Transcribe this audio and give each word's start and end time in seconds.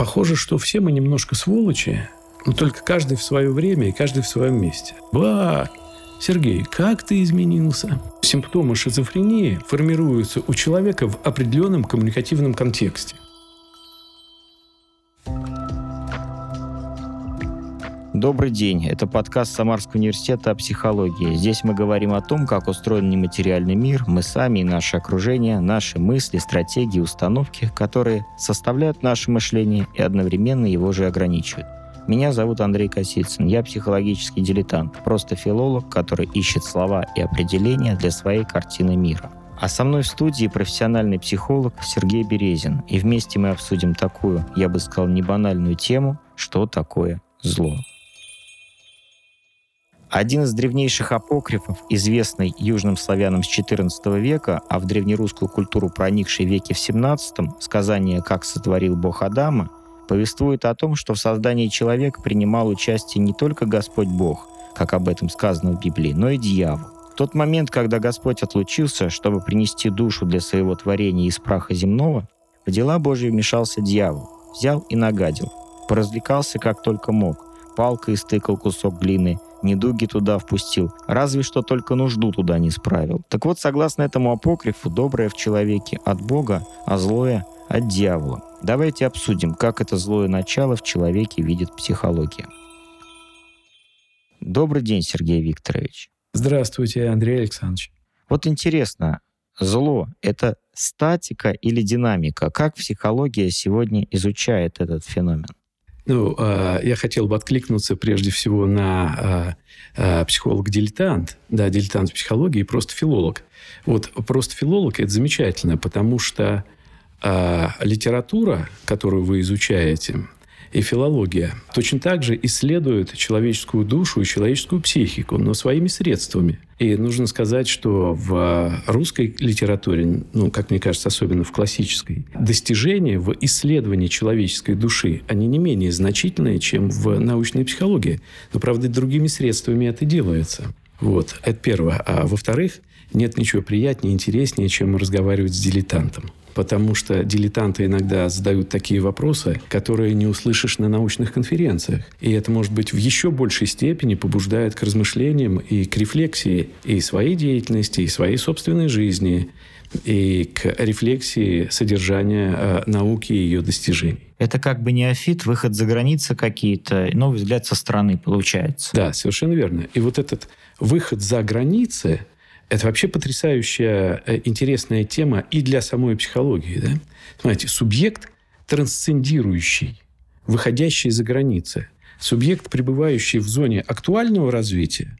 Похоже, 0.00 0.34
что 0.34 0.56
все 0.56 0.80
мы 0.80 0.92
немножко 0.92 1.34
сволочи, 1.34 2.08
но 2.46 2.54
только 2.54 2.82
каждый 2.82 3.18
в 3.18 3.22
свое 3.22 3.52
время 3.52 3.90
и 3.90 3.92
каждый 3.92 4.22
в 4.22 4.26
своем 4.26 4.58
месте. 4.58 4.94
Ба! 5.12 5.68
Сергей, 6.18 6.64
как 6.64 7.02
ты 7.02 7.22
изменился? 7.22 8.00
Симптомы 8.22 8.76
шизофрении 8.76 9.60
формируются 9.66 10.40
у 10.46 10.54
человека 10.54 11.06
в 11.06 11.18
определенном 11.22 11.84
коммуникативном 11.84 12.54
контексте. 12.54 13.16
Добрый 18.20 18.50
день. 18.50 18.86
Это 18.86 19.06
подкаст 19.06 19.54
Самарского 19.54 19.96
университета 19.96 20.50
о 20.50 20.54
психологии. 20.54 21.32
Здесь 21.36 21.64
мы 21.64 21.72
говорим 21.72 22.12
о 22.12 22.20
том, 22.20 22.46
как 22.46 22.68
устроен 22.68 23.08
нематериальный 23.08 23.74
мир, 23.74 24.04
мы 24.06 24.20
сами 24.20 24.58
и 24.58 24.64
наше 24.64 24.98
окружение, 24.98 25.58
наши 25.60 25.98
мысли, 25.98 26.36
стратегии, 26.36 27.00
установки, 27.00 27.72
которые 27.74 28.26
составляют 28.36 29.02
наше 29.02 29.30
мышление 29.30 29.86
и 29.94 30.02
одновременно 30.02 30.66
его 30.66 30.92
же 30.92 31.06
ограничивают. 31.06 31.66
Меня 32.08 32.34
зовут 32.34 32.60
Андрей 32.60 32.88
Косицын. 32.88 33.46
Я 33.46 33.62
психологический 33.62 34.42
дилетант, 34.42 35.02
просто 35.02 35.34
филолог, 35.34 35.88
который 35.88 36.28
ищет 36.34 36.62
слова 36.62 37.06
и 37.16 37.22
определения 37.22 37.96
для 37.96 38.10
своей 38.10 38.44
картины 38.44 38.96
мира. 38.96 39.32
А 39.58 39.66
со 39.66 39.82
мной 39.82 40.02
в 40.02 40.06
студии 40.06 40.46
профессиональный 40.46 41.18
психолог 41.18 41.72
Сергей 41.82 42.24
Березин. 42.24 42.82
И 42.86 42.98
вместе 42.98 43.38
мы 43.38 43.48
обсудим 43.48 43.94
такую, 43.94 44.44
я 44.56 44.68
бы 44.68 44.78
сказал, 44.78 45.08
небанальную 45.08 45.74
тему, 45.74 46.18
что 46.36 46.66
такое 46.66 47.22
зло. 47.40 47.78
Один 50.10 50.42
из 50.42 50.52
древнейших 50.54 51.12
апокрифов, 51.12 51.78
известный 51.88 52.52
южным 52.58 52.96
славянам 52.96 53.44
с 53.44 53.58
XIV 53.58 54.18
века, 54.18 54.60
а 54.68 54.80
в 54.80 54.84
древнерусскую 54.84 55.48
культуру 55.48 55.88
проникший 55.88 56.46
веке 56.46 56.74
в 56.74 56.78
XVII, 56.78 57.50
сказание 57.60 58.20
«Как 58.20 58.44
сотворил 58.44 58.96
Бог 58.96 59.22
Адама», 59.22 59.70
повествует 60.08 60.64
о 60.64 60.74
том, 60.74 60.96
что 60.96 61.14
в 61.14 61.18
создании 61.20 61.68
человека 61.68 62.20
принимал 62.22 62.66
участие 62.66 63.22
не 63.22 63.32
только 63.32 63.66
Господь 63.66 64.08
Бог, 64.08 64.48
как 64.74 64.94
об 64.94 65.08
этом 65.08 65.28
сказано 65.28 65.76
в 65.76 65.80
Библии, 65.80 66.12
но 66.12 66.30
и 66.30 66.38
дьявол. 66.38 66.88
В 67.12 67.14
тот 67.14 67.34
момент, 67.34 67.70
когда 67.70 68.00
Господь 68.00 68.42
отлучился, 68.42 69.10
чтобы 69.10 69.40
принести 69.40 69.90
душу 69.90 70.26
для 70.26 70.40
своего 70.40 70.74
творения 70.74 71.28
из 71.28 71.38
праха 71.38 71.72
земного, 71.72 72.26
в 72.66 72.72
дела 72.72 72.98
Божьи 72.98 73.28
вмешался 73.28 73.80
дьявол, 73.80 74.28
взял 74.58 74.80
и 74.88 74.96
нагадил, 74.96 75.52
поразвлекался 75.88 76.58
как 76.58 76.82
только 76.82 77.12
мог, 77.12 77.46
палкой 77.76 78.14
истыкал 78.14 78.56
кусок 78.56 78.98
глины– 78.98 79.38
недуги 79.62 80.06
туда 80.06 80.38
впустил, 80.38 80.92
разве 81.06 81.42
что 81.42 81.62
только 81.62 81.94
нужду 81.94 82.32
туда 82.32 82.58
не 82.58 82.70
справил. 82.70 83.22
Так 83.28 83.44
вот, 83.44 83.58
согласно 83.58 84.02
этому 84.02 84.32
апокрифу, 84.32 84.90
доброе 84.90 85.28
в 85.28 85.34
человеке 85.34 85.98
от 86.04 86.20
Бога, 86.20 86.64
а 86.86 86.98
злое 86.98 87.46
от 87.68 87.88
дьявола. 87.88 88.42
Давайте 88.62 89.06
обсудим, 89.06 89.54
как 89.54 89.80
это 89.80 89.96
злое 89.96 90.28
начало 90.28 90.76
в 90.76 90.82
человеке 90.82 91.42
видит 91.42 91.74
психология. 91.76 92.46
Добрый 94.40 94.82
день, 94.82 95.02
Сергей 95.02 95.42
Викторович. 95.42 96.10
Здравствуйте, 96.32 97.08
Андрей 97.08 97.40
Александрович. 97.40 97.92
Вот 98.28 98.46
интересно, 98.46 99.20
зло— 99.58 100.08
это 100.22 100.56
статика 100.72 101.50
или 101.50 101.82
динамика? 101.82 102.50
Как 102.50 102.74
психология 102.74 103.50
сегодня 103.50 104.06
изучает 104.10 104.80
этот 104.80 105.04
феномен? 105.04 105.46
Ну, 106.06 106.34
а, 106.38 106.80
я 106.82 106.96
хотел 106.96 107.26
бы 107.26 107.36
откликнуться 107.36 107.96
прежде 107.96 108.30
всего 108.30 108.66
на 108.66 109.14
а, 109.16 109.56
а, 109.96 110.24
психолог-дилетант, 110.24 111.36
да, 111.48 111.68
дилетант 111.68 112.12
психологии 112.12 112.60
и 112.60 112.64
просто 112.64 112.94
филолог. 112.94 113.42
Вот 113.86 114.10
просто 114.26 114.56
филолог– 114.56 115.00
это 115.00 115.10
замечательно, 115.10 115.76
потому 115.76 116.18
что 116.18 116.64
литература, 117.82 118.70
которую 118.86 119.24
вы 119.24 119.40
изучаете, 119.40 120.26
и 120.72 120.82
филология 120.82 121.54
точно 121.74 121.98
так 121.98 122.22
же 122.22 122.38
исследуют 122.42 123.14
человеческую 123.14 123.84
душу 123.84 124.20
и 124.20 124.24
человеческую 124.24 124.80
психику, 124.80 125.38
но 125.38 125.54
своими 125.54 125.88
средствами. 125.88 126.60
И 126.78 126.96
нужно 126.96 127.26
сказать, 127.26 127.68
что 127.68 128.14
в 128.14 128.82
русской 128.86 129.34
литературе, 129.38 130.22
ну, 130.32 130.50
как 130.50 130.70
мне 130.70 130.78
кажется, 130.78 131.08
особенно 131.08 131.44
в 131.44 131.52
классической, 131.52 132.24
достижения 132.34 133.18
в 133.18 133.34
исследовании 133.40 134.06
человеческой 134.06 134.76
души, 134.76 135.22
они 135.28 135.46
не 135.46 135.58
менее 135.58 135.92
значительные, 135.92 136.58
чем 136.58 136.88
в 136.88 137.18
научной 137.18 137.64
психологии. 137.64 138.20
Но, 138.52 138.60
правда, 138.60 138.88
другими 138.88 139.26
средствами 139.26 139.86
это 139.86 140.04
делается. 140.04 140.72
Вот, 141.00 141.38
это 141.42 141.58
первое. 141.58 141.96
А 141.96 142.26
во-вторых, 142.26 142.80
нет 143.12 143.36
ничего 143.36 143.60
приятнее, 143.62 144.14
интереснее, 144.14 144.68
чем 144.68 144.96
разговаривать 144.96 145.54
с 145.54 145.60
дилетантом 145.60 146.30
потому 146.60 146.94
что 146.94 147.24
дилетанты 147.24 147.86
иногда 147.86 148.28
задают 148.28 148.68
такие 148.68 149.00
вопросы, 149.00 149.62
которые 149.70 150.12
не 150.12 150.26
услышишь 150.26 150.76
на 150.76 150.90
научных 150.90 151.32
конференциях. 151.32 152.02
И 152.20 152.32
это, 152.32 152.50
может 152.50 152.70
быть, 152.70 152.92
в 152.92 152.98
еще 152.98 153.30
большей 153.30 153.66
степени 153.66 154.14
побуждает 154.14 154.74
к 154.74 154.82
размышлениям 154.82 155.56
и 155.56 155.86
к 155.86 155.96
рефлексии 155.96 156.68
и 156.84 157.00
своей 157.00 157.34
деятельности, 157.34 158.02
и 158.02 158.08
своей 158.08 158.36
собственной 158.36 158.88
жизни, 158.88 159.48
и 160.04 160.50
к 160.52 160.74
рефлексии 160.76 161.68
содержания 161.70 162.54
э, 162.54 162.82
науки 162.84 163.32
и 163.32 163.36
ее 163.36 163.62
достижений. 163.62 164.18
Это 164.36 164.58
как 164.58 164.82
бы 164.82 164.92
неофит, 164.92 165.46
выход 165.46 165.74
за 165.74 165.86
границы 165.86 166.34
какие-то, 166.34 167.08
новый 167.14 167.38
взгляд 167.38 167.64
со 167.64 167.74
стороны 167.74 168.18
получается. 168.18 168.90
Да, 168.92 169.14
совершенно 169.14 169.54
верно. 169.54 169.86
И 169.94 170.00
вот 170.00 170.18
этот 170.18 170.46
выход 170.78 171.22
за 171.22 171.42
границы– 171.42 172.20
это 172.70 172.86
вообще 172.86 173.08
потрясающая 173.08 174.22
э, 174.24 174.40
интересная 174.44 175.04
тема 175.04 175.44
и 175.50 175.60
для 175.60 175.82
самой 175.82 176.16
психологии. 176.16 176.78
Да? 176.78 176.90
Смотрите, 177.38 177.68
субъект 177.68 178.30
трансцендирующий, 178.66 180.00
выходящий 180.46 181.10
за 181.10 181.24
границы, 181.24 181.88
субъект, 182.20 182.70
пребывающий 182.70 183.40
в 183.40 183.48
зоне 183.48 183.80
актуального 183.80 184.52
развития, 184.52 185.18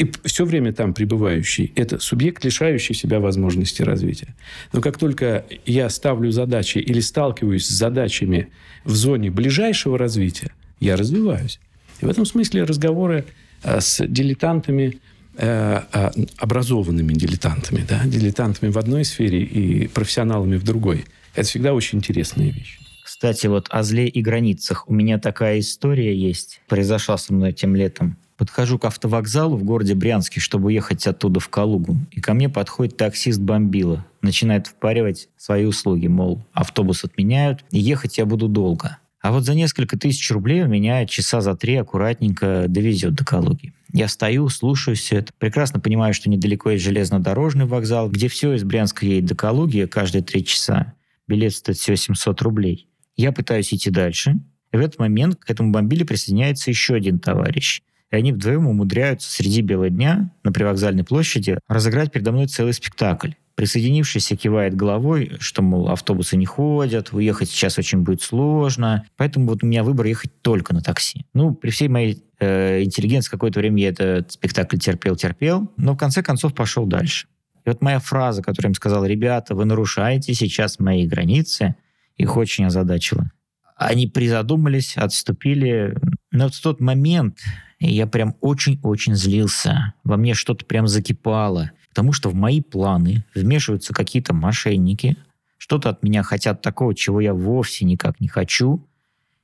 и 0.00 0.10
все 0.24 0.44
время 0.44 0.72
там 0.72 0.92
пребывающий, 0.92 1.72
это 1.76 2.00
субъект, 2.00 2.44
лишающий 2.44 2.94
себя 2.94 3.20
возможности 3.20 3.82
развития. 3.82 4.34
Но 4.72 4.80
как 4.80 4.98
только 4.98 5.44
я 5.66 5.88
ставлю 5.90 6.32
задачи 6.32 6.78
или 6.78 7.00
сталкиваюсь 7.00 7.66
с 7.66 7.70
задачами 7.70 8.48
в 8.84 8.94
зоне 8.94 9.30
ближайшего 9.30 9.96
развития, 9.96 10.52
я 10.80 10.96
развиваюсь. 10.96 11.60
И 12.00 12.06
в 12.06 12.08
этом 12.08 12.24
смысле 12.26 12.64
разговоры 12.64 13.26
э, 13.62 13.80
с 13.80 14.04
дилетантами 14.04 14.98
образованными 15.36 17.12
дилетантами, 17.12 17.84
да, 17.88 18.02
дилетантами 18.04 18.70
в 18.70 18.78
одной 18.78 19.04
сфере 19.04 19.42
и 19.42 19.88
профессионалами 19.88 20.56
в 20.56 20.64
другой. 20.64 21.04
Это 21.34 21.46
всегда 21.46 21.72
очень 21.72 21.98
интересная 21.98 22.50
вещь. 22.50 22.78
Кстати, 23.04 23.46
вот 23.48 23.68
о 23.70 23.82
зле 23.82 24.08
и 24.08 24.22
границах. 24.22 24.88
У 24.88 24.94
меня 24.94 25.18
такая 25.18 25.60
история 25.60 26.16
есть. 26.16 26.60
Произошла 26.68 27.18
со 27.18 27.32
мной 27.34 27.52
тем 27.52 27.76
летом. 27.76 28.16
Подхожу 28.36 28.78
к 28.78 28.86
автовокзалу 28.86 29.56
в 29.56 29.64
городе 29.64 29.94
Брянске, 29.94 30.40
чтобы 30.40 30.68
уехать 30.68 31.06
оттуда 31.06 31.40
в 31.40 31.48
Калугу. 31.50 31.98
И 32.12 32.20
ко 32.22 32.32
мне 32.32 32.48
подходит 32.48 32.96
таксист 32.96 33.38
Бомбила. 33.40 34.06
Начинает 34.22 34.68
впаривать 34.68 35.28
свои 35.36 35.66
услуги, 35.66 36.06
мол, 36.06 36.42
автобус 36.54 37.04
отменяют, 37.04 37.64
и 37.70 37.78
ехать 37.78 38.16
я 38.16 38.24
буду 38.24 38.48
долго. 38.48 38.96
А 39.20 39.32
вот 39.32 39.44
за 39.44 39.54
несколько 39.54 39.98
тысяч 39.98 40.30
рублей 40.30 40.62
у 40.62 40.68
меня 40.68 41.04
часа 41.04 41.42
за 41.42 41.54
три 41.54 41.76
аккуратненько 41.76 42.64
довезет 42.68 43.14
до 43.14 43.26
Калуги. 43.26 43.74
Я 43.92 44.08
стою, 44.08 44.48
слушаю 44.48 44.96
все 44.96 45.16
это. 45.16 45.32
Прекрасно 45.38 45.80
понимаю, 45.80 46.14
что 46.14 46.30
недалеко 46.30 46.70
есть 46.70 46.84
железнодорожный 46.84 47.66
вокзал, 47.66 48.08
где 48.08 48.28
все 48.28 48.52
из 48.54 48.62
Брянска 48.62 49.04
едет 49.04 49.26
до 49.26 49.34
Калуги 49.34 49.86
каждые 49.86 50.22
три 50.22 50.44
часа. 50.44 50.94
Билет 51.26 51.54
стоит 51.54 51.76
всего 51.78 51.96
700 51.96 52.42
рублей. 52.42 52.88
Я 53.16 53.32
пытаюсь 53.32 53.72
идти 53.74 53.90
дальше. 53.90 54.36
И 54.72 54.76
в 54.76 54.80
этот 54.80 54.98
момент 54.98 55.36
к 55.36 55.50
этому 55.50 55.72
бомбиле 55.72 56.04
присоединяется 56.04 56.70
еще 56.70 56.94
один 56.94 57.18
товарищ. 57.18 57.82
И 58.10 58.16
они 58.16 58.32
вдвоем 58.32 58.66
умудряются 58.66 59.30
среди 59.30 59.60
бела 59.60 59.90
дня 59.90 60.32
на 60.42 60.52
привокзальной 60.52 61.04
площади 61.04 61.58
разыграть 61.68 62.12
передо 62.12 62.32
мной 62.32 62.46
целый 62.46 62.72
спектакль. 62.72 63.32
Присоединившийся 63.60 64.36
кивает 64.36 64.74
головой, 64.74 65.36
что, 65.38 65.60
мол, 65.60 65.90
автобусы 65.90 66.38
не 66.38 66.46
ходят, 66.46 67.12
уехать 67.12 67.50
сейчас 67.50 67.76
очень 67.76 67.98
будет 67.98 68.22
сложно. 68.22 69.04
Поэтому 69.18 69.48
вот 69.48 69.62
у 69.62 69.66
меня 69.66 69.84
выбор 69.84 70.06
ехать 70.06 70.32
только 70.40 70.72
на 70.72 70.80
такси. 70.80 71.26
Ну, 71.34 71.52
при 71.52 71.68
всей 71.68 71.88
моей 71.88 72.24
э, 72.38 72.82
интеллигенции 72.84 73.30
какое-то 73.30 73.58
время 73.58 73.82
я 73.82 73.90
этот 73.90 74.32
спектакль 74.32 74.78
терпел-терпел, 74.78 75.70
но 75.76 75.92
в 75.92 75.98
конце 75.98 76.22
концов 76.22 76.54
пошел 76.54 76.86
дальше. 76.86 77.26
И 77.66 77.68
вот 77.68 77.82
моя 77.82 77.98
фраза, 77.98 78.40
которую 78.40 78.68
я 78.68 78.70
им 78.70 78.74
сказал, 78.74 79.04
ребята, 79.04 79.54
вы 79.54 79.66
нарушаете 79.66 80.32
сейчас 80.32 80.78
мои 80.78 81.06
границы, 81.06 81.74
их 82.16 82.38
очень 82.38 82.64
озадачила. 82.64 83.30
Они 83.76 84.06
призадумались, 84.06 84.96
отступили. 84.96 85.98
Но 86.30 86.44
вот 86.44 86.54
в 86.54 86.62
тот 86.62 86.80
момент 86.80 87.40
я 87.78 88.06
прям 88.06 88.36
очень-очень 88.40 89.14
злился. 89.14 89.92
Во 90.02 90.16
мне 90.16 90.32
что-то 90.32 90.64
прям 90.64 90.86
закипало. 90.86 91.72
Потому 91.90 92.12
что 92.12 92.30
в 92.30 92.34
мои 92.34 92.60
планы 92.60 93.24
вмешиваются 93.34 93.92
какие-то 93.92 94.32
мошенники, 94.32 95.16
что-то 95.58 95.90
от 95.90 96.02
меня 96.02 96.22
хотят 96.22 96.62
такого, 96.62 96.94
чего 96.94 97.20
я 97.20 97.34
вовсе 97.34 97.84
никак 97.84 98.20
не 98.20 98.28
хочу, 98.28 98.82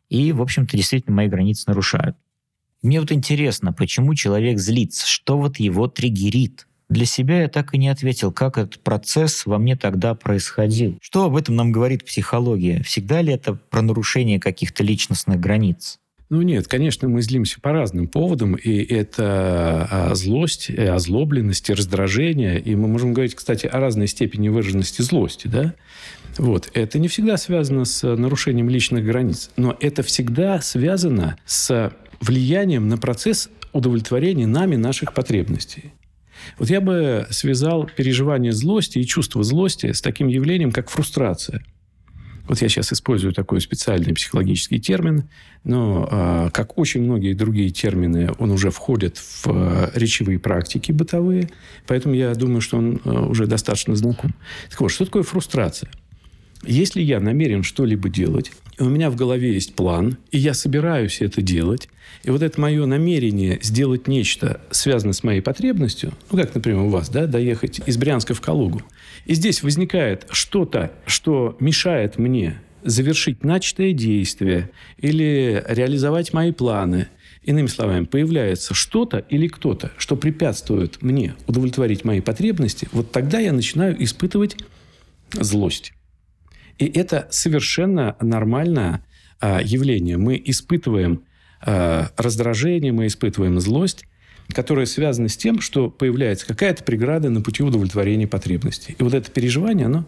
и, 0.08 0.32
в 0.32 0.40
общем-то, 0.40 0.76
действительно 0.76 1.14
мои 1.14 1.28
границы 1.28 1.64
нарушают. 1.66 2.16
Мне 2.82 3.00
вот 3.00 3.10
интересно, 3.10 3.72
почему 3.72 4.14
человек 4.14 4.58
злится, 4.58 5.06
что 5.06 5.38
вот 5.38 5.58
его 5.58 5.88
триггерит? 5.88 6.66
Для 6.88 7.04
себя 7.04 7.42
я 7.42 7.48
так 7.48 7.74
и 7.74 7.78
не 7.78 7.88
ответил, 7.88 8.30
как 8.30 8.58
этот 8.58 8.80
процесс 8.80 9.44
во 9.44 9.58
мне 9.58 9.74
тогда 9.74 10.14
происходил. 10.14 10.96
Что 11.00 11.24
об 11.24 11.34
этом 11.34 11.56
нам 11.56 11.72
говорит 11.72 12.04
психология? 12.04 12.82
Всегда 12.84 13.22
ли 13.22 13.32
это 13.32 13.54
про 13.54 13.82
нарушение 13.82 14.38
каких-то 14.38 14.84
личностных 14.84 15.40
границ? 15.40 15.98
Ну 16.28 16.42
нет, 16.42 16.66
конечно, 16.66 17.08
мы 17.08 17.22
злимся 17.22 17.60
по 17.60 17.70
разным 17.70 18.08
поводам, 18.08 18.54
и 18.54 18.82
это 18.82 19.88
а, 19.88 20.14
злость, 20.16 20.70
и 20.70 20.80
озлобленность, 20.80 21.70
и 21.70 21.72
раздражение, 21.72 22.58
и 22.58 22.74
мы 22.74 22.88
можем 22.88 23.12
говорить, 23.12 23.36
кстати, 23.36 23.66
о 23.66 23.78
разной 23.78 24.08
степени 24.08 24.48
выраженности 24.48 25.02
злости, 25.02 25.46
да? 25.46 25.74
Вот. 26.36 26.68
Это 26.74 26.98
не 26.98 27.06
всегда 27.06 27.36
связано 27.36 27.84
с 27.84 28.02
нарушением 28.16 28.68
личных 28.68 29.04
границ, 29.04 29.50
но 29.56 29.76
это 29.80 30.02
всегда 30.02 30.60
связано 30.60 31.38
с 31.46 31.92
влиянием 32.20 32.88
на 32.88 32.98
процесс 32.98 33.48
удовлетворения 33.72 34.48
нами 34.48 34.74
наших 34.74 35.14
потребностей. 35.14 35.92
Вот 36.58 36.70
я 36.70 36.80
бы 36.80 37.26
связал 37.30 37.88
переживание 37.96 38.52
злости 38.52 38.98
и 38.98 39.06
чувство 39.06 39.44
злости 39.44 39.92
с 39.92 40.02
таким 40.02 40.26
явлением, 40.26 40.72
как 40.72 40.90
фрустрация– 40.90 41.62
вот 42.48 42.60
я 42.62 42.68
сейчас 42.68 42.92
использую 42.92 43.32
такой 43.32 43.60
специальный 43.60 44.14
психологический 44.14 44.78
термин, 44.78 45.28
но, 45.64 46.08
а, 46.10 46.50
как 46.50 46.78
очень 46.78 47.02
многие 47.02 47.32
другие 47.32 47.70
термины, 47.70 48.30
он 48.38 48.50
уже 48.50 48.70
входит 48.70 49.18
в 49.18 49.46
а, 49.46 49.90
речевые 49.94 50.38
практики 50.38 50.92
бытовые, 50.92 51.50
поэтому 51.86 52.14
я 52.14 52.34
думаю, 52.34 52.60
что 52.60 52.78
он 52.78 53.00
а, 53.04 53.26
уже 53.26 53.46
достаточно 53.46 53.96
знаком. 53.96 54.34
Так 54.70 54.80
вот, 54.80 54.90
что 54.90 55.04
такое 55.04 55.22
фрустрация? 55.22 55.90
Если 56.64 57.02
я 57.02 57.20
намерен 57.20 57.62
что-либо 57.62 58.08
делать, 58.08 58.52
и 58.78 58.82
у 58.82 58.88
меня 58.88 59.10
в 59.10 59.16
голове 59.16 59.52
есть 59.52 59.74
план, 59.74 60.16
и 60.30 60.38
я 60.38 60.54
собираюсь 60.54 61.20
это 61.20 61.42
делать, 61.42 61.88
и 62.24 62.30
вот 62.30 62.42
это 62.42 62.60
мое 62.60 62.86
намерение 62.86 63.58
сделать 63.62 64.08
нечто, 64.08 64.60
связанное 64.70 65.12
с 65.12 65.22
моей 65.22 65.40
потребностью, 65.40 66.12
ну, 66.30 66.38
как, 66.38 66.54
например, 66.54 66.80
у 66.80 66.88
вас, 66.88 67.08
да, 67.08 67.26
доехать 67.26 67.80
из 67.86 67.96
Брянска 67.96 68.34
в 68.34 68.40
Калугу, 68.40 68.82
и 69.26 69.34
здесь 69.34 69.62
возникает 69.62 70.26
что-то, 70.30 70.92
что 71.06 71.56
мешает 71.60 72.16
мне 72.16 72.60
завершить 72.84 73.42
начатое 73.42 73.92
действие 73.92 74.70
или 74.98 75.64
реализовать 75.66 76.32
мои 76.32 76.52
планы. 76.52 77.08
Иными 77.42 77.66
словами, 77.66 78.04
появляется 78.04 78.74
что-то 78.74 79.18
или 79.18 79.48
кто-то, 79.48 79.92
что 79.98 80.16
препятствует 80.16 81.02
мне 81.02 81.34
удовлетворить 81.46 82.04
мои 82.04 82.20
потребности, 82.20 82.88
вот 82.92 83.12
тогда 83.12 83.38
я 83.38 83.52
начинаю 83.52 84.02
испытывать 84.02 84.56
злость. 85.32 85.92
И 86.78 86.86
это 86.86 87.26
совершенно 87.30 88.16
нормальное 88.20 89.04
а, 89.40 89.60
явление. 89.62 90.18
Мы 90.18 90.40
испытываем 90.44 91.22
а, 91.60 92.10
раздражение, 92.16 92.92
мы 92.92 93.06
испытываем 93.06 93.58
злость, 93.60 94.04
которая 94.52 94.86
связана 94.86 95.28
с 95.28 95.36
тем, 95.36 95.60
что 95.60 95.90
появляется 95.90 96.46
какая-то 96.46 96.84
преграда 96.84 97.30
на 97.30 97.40
пути 97.40 97.62
удовлетворения 97.62 98.26
потребностей. 98.26 98.94
И 98.98 99.02
вот 99.02 99.14
это 99.14 99.30
переживание, 99.30 99.86
оно, 99.86 100.06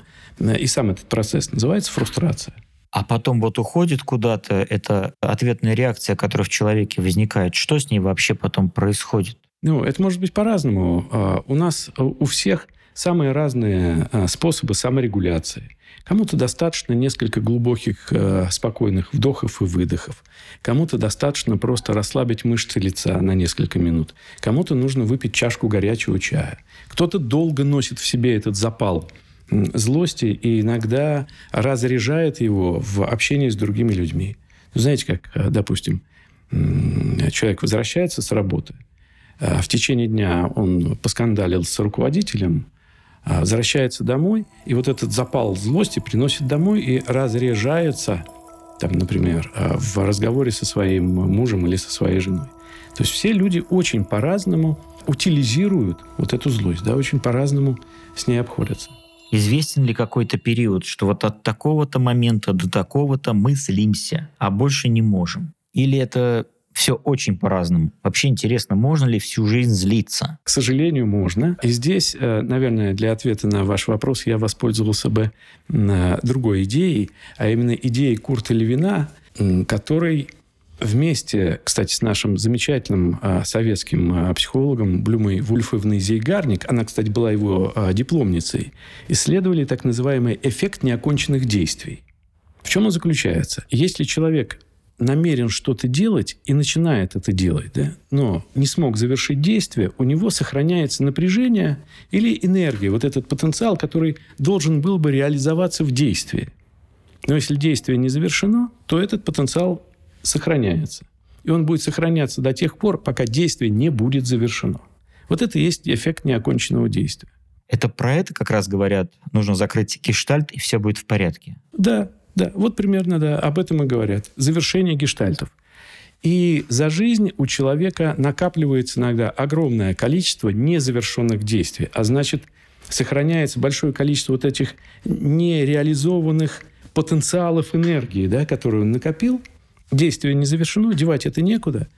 и 0.56 0.66
сам 0.66 0.90
этот 0.90 1.06
процесс 1.06 1.50
называется 1.52 1.92
фрустрация. 1.92 2.54
А 2.90 3.04
потом 3.04 3.40
вот 3.40 3.58
уходит 3.58 4.02
куда-то, 4.02 4.54
это 4.68 5.14
ответная 5.20 5.74
реакция, 5.74 6.16
которая 6.16 6.44
в 6.44 6.48
человеке 6.48 7.02
возникает. 7.02 7.54
Что 7.54 7.78
с 7.78 7.90
ней 7.90 7.98
вообще 7.98 8.34
потом 8.34 8.70
происходит? 8.70 9.36
Ну, 9.62 9.82
это 9.84 10.00
может 10.00 10.20
быть 10.20 10.32
по-разному. 10.32 11.06
А, 11.12 11.42
у 11.46 11.54
нас, 11.54 11.90
у 11.98 12.24
всех 12.24 12.68
самые 12.94 13.32
разные 13.32 14.08
способы 14.26 14.74
саморегуляции. 14.74 15.76
Кому-то 16.08 16.36
достаточно 16.36 16.94
несколько 16.94 17.42
глубоких, 17.42 18.08
э, 18.12 18.46
спокойных 18.50 19.12
вдохов 19.12 19.60
и 19.60 19.64
выдохов. 19.66 20.24
Кому-то 20.62 20.96
достаточно 20.96 21.58
просто 21.58 21.92
расслабить 21.92 22.44
мышцы 22.44 22.80
лица 22.80 23.20
на 23.20 23.32
несколько 23.32 23.78
минут. 23.78 24.14
Кому-то 24.40 24.74
нужно 24.74 25.04
выпить 25.04 25.34
чашку 25.34 25.68
горячего 25.68 26.18
чая. 26.18 26.60
Кто-то 26.88 27.18
долго 27.18 27.62
носит 27.62 27.98
в 27.98 28.06
себе 28.06 28.34
этот 28.34 28.56
запал 28.56 29.10
злости 29.50 30.26
и 30.26 30.62
иногда 30.62 31.26
разряжает 31.50 32.40
его 32.40 32.80
в 32.80 33.02
общении 33.02 33.50
с 33.50 33.56
другими 33.56 33.92
людьми. 33.92 34.38
Знаете, 34.72 35.04
как, 35.04 35.30
э, 35.34 35.50
допустим, 35.50 36.02
человек 36.50 37.60
возвращается 37.60 38.22
с 38.22 38.32
работы, 38.32 38.74
э, 39.40 39.60
в 39.60 39.68
течение 39.68 40.08
дня 40.08 40.46
он 40.46 40.96
поскандалил 40.96 41.64
с 41.64 41.78
руководителем, 41.78 42.64
а, 42.64 42.77
возвращается 43.28 44.04
домой, 44.04 44.46
и 44.64 44.74
вот 44.74 44.88
этот 44.88 45.12
запал 45.12 45.54
злости 45.56 46.00
приносит 46.00 46.46
домой 46.46 46.80
и 46.80 47.02
разряжается, 47.06 48.24
там, 48.80 48.92
например, 48.92 49.50
а, 49.54 49.76
в 49.78 49.98
разговоре 49.98 50.50
со 50.50 50.64
своим 50.64 51.14
мужем 51.14 51.66
или 51.66 51.76
со 51.76 51.90
своей 51.90 52.20
женой. 52.20 52.46
То 52.96 53.02
есть 53.02 53.12
все 53.12 53.32
люди 53.32 53.62
очень 53.70 54.04
по-разному 54.04 54.78
утилизируют 55.06 56.00
вот 56.16 56.32
эту 56.32 56.50
злость, 56.50 56.82
да, 56.84 56.96
очень 56.96 57.20
по-разному 57.20 57.78
с 58.16 58.26
ней 58.26 58.38
обходятся. 58.40 58.90
Известен 59.30 59.84
ли 59.84 59.92
какой-то 59.92 60.38
период, 60.38 60.84
что 60.84 61.06
вот 61.06 61.22
от 61.24 61.42
такого-то 61.42 61.98
момента 61.98 62.52
до 62.52 62.70
такого-то 62.70 63.34
мы 63.34 63.54
злимся, 63.54 64.30
а 64.38 64.50
больше 64.50 64.88
не 64.88 65.02
можем? 65.02 65.54
Или 65.74 65.98
это 65.98 66.46
все 66.78 66.94
очень 66.94 67.36
по-разному. 67.36 67.90
Вообще 68.04 68.28
интересно, 68.28 68.76
можно 68.76 69.06
ли 69.06 69.18
всю 69.18 69.46
жизнь 69.46 69.72
злиться? 69.72 70.38
К 70.44 70.48
сожалению, 70.48 71.08
можно. 71.08 71.56
И 71.60 71.70
здесь, 71.70 72.16
э, 72.16 72.40
наверное, 72.42 72.94
для 72.94 73.10
ответа 73.10 73.48
на 73.48 73.64
ваш 73.64 73.88
вопрос 73.88 74.26
я 74.26 74.38
воспользовался 74.38 75.10
бы 75.10 75.32
другой 75.68 76.62
идеей, 76.62 77.10
а 77.36 77.48
именно 77.48 77.72
идеей 77.72 78.16
Курта 78.16 78.54
Левина, 78.54 79.10
который 79.66 80.28
вместе, 80.78 81.60
кстати, 81.64 81.92
с 81.92 82.00
нашим 82.00 82.38
замечательным 82.38 83.18
а, 83.22 83.44
советским 83.44 84.32
психологом 84.36 85.02
Блюмой 85.02 85.40
Вульфовной 85.40 85.98
Зейгарник, 85.98 86.64
она, 86.70 86.84
кстати, 86.84 87.10
была 87.10 87.32
его 87.32 87.74
дипломницей, 87.92 88.72
исследовали 89.08 89.64
так 89.64 89.82
называемый 89.82 90.38
эффект 90.44 90.84
неоконченных 90.84 91.44
действий. 91.44 92.04
В 92.62 92.68
чем 92.68 92.84
он 92.84 92.92
заключается? 92.92 93.64
Если 93.68 94.04
человек 94.04 94.60
намерен 94.98 95.48
что-то 95.48 95.88
делать 95.88 96.38
и 96.44 96.54
начинает 96.54 97.16
это 97.16 97.32
делать, 97.32 97.72
да, 97.74 97.94
но 98.10 98.44
не 98.54 98.66
смог 98.66 98.96
завершить 98.96 99.40
действие, 99.40 99.92
у 99.98 100.04
него 100.04 100.30
сохраняется 100.30 101.04
напряжение 101.04 101.78
или 102.10 102.38
энергия, 102.42 102.90
вот 102.90 103.04
этот 103.04 103.28
потенциал, 103.28 103.76
который 103.76 104.16
должен 104.38 104.80
был 104.80 104.98
бы 104.98 105.12
реализоваться 105.12 105.84
в 105.84 105.90
действии. 105.92 106.48
Но 107.26 107.34
если 107.34 107.54
действие 107.54 107.98
не 107.98 108.08
завершено, 108.08 108.70
то 108.86 108.98
этот 108.98 109.24
потенциал 109.24 109.86
сохраняется. 110.22 111.06
И 111.44 111.50
он 111.50 111.66
будет 111.66 111.82
сохраняться 111.82 112.42
до 112.42 112.52
тех 112.52 112.78
пор, 112.78 113.00
пока 113.02 113.24
действие 113.24 113.70
не 113.70 113.90
будет 113.90 114.26
завершено. 114.26 114.80
Вот 115.28 115.42
это 115.42 115.58
и 115.58 115.62
есть 115.62 115.88
эффект 115.88 116.24
неоконченного 116.24 116.88
действия. 116.88 117.30
Это 117.68 117.88
про 117.88 118.14
это 118.14 118.32
как 118.32 118.50
раз 118.50 118.66
говорят, 118.66 119.12
нужно 119.32 119.54
закрыть 119.54 120.00
гештальт, 120.02 120.52
и 120.52 120.58
все 120.58 120.78
будет 120.78 120.98
в 120.98 121.04
порядке. 121.04 121.56
Да, 121.76 122.10
да, 122.38 122.52
вот 122.54 122.76
примерно 122.76 123.18
да, 123.18 123.38
об 123.38 123.58
этом 123.58 123.82
и 123.82 123.86
говорят. 123.86 124.30
Завершение 124.36 124.94
гештальтов. 124.94 125.50
И 126.22 126.64
за 126.68 126.88
жизнь 126.88 127.32
у 127.36 127.46
человека 127.46 128.14
накапливается 128.16 129.00
иногда 129.00 129.28
огромное 129.28 129.94
количество 129.94 130.48
незавершенных 130.48 131.44
действий. 131.44 131.88
А 131.92 132.04
значит, 132.04 132.44
сохраняется 132.88 133.60
большое 133.60 133.92
количество 133.92 134.32
вот 134.32 134.44
этих 134.44 134.74
нереализованных 135.04 136.62
потенциалов 136.94 137.74
энергии, 137.74 138.26
да, 138.26 138.46
которую 138.46 138.82
он 138.82 138.92
накопил. 138.92 139.42
Действие 139.90 140.34
не 140.34 140.46
завершено, 140.46 140.94
девать 140.94 141.26
это 141.26 141.42
некуда. 141.42 141.88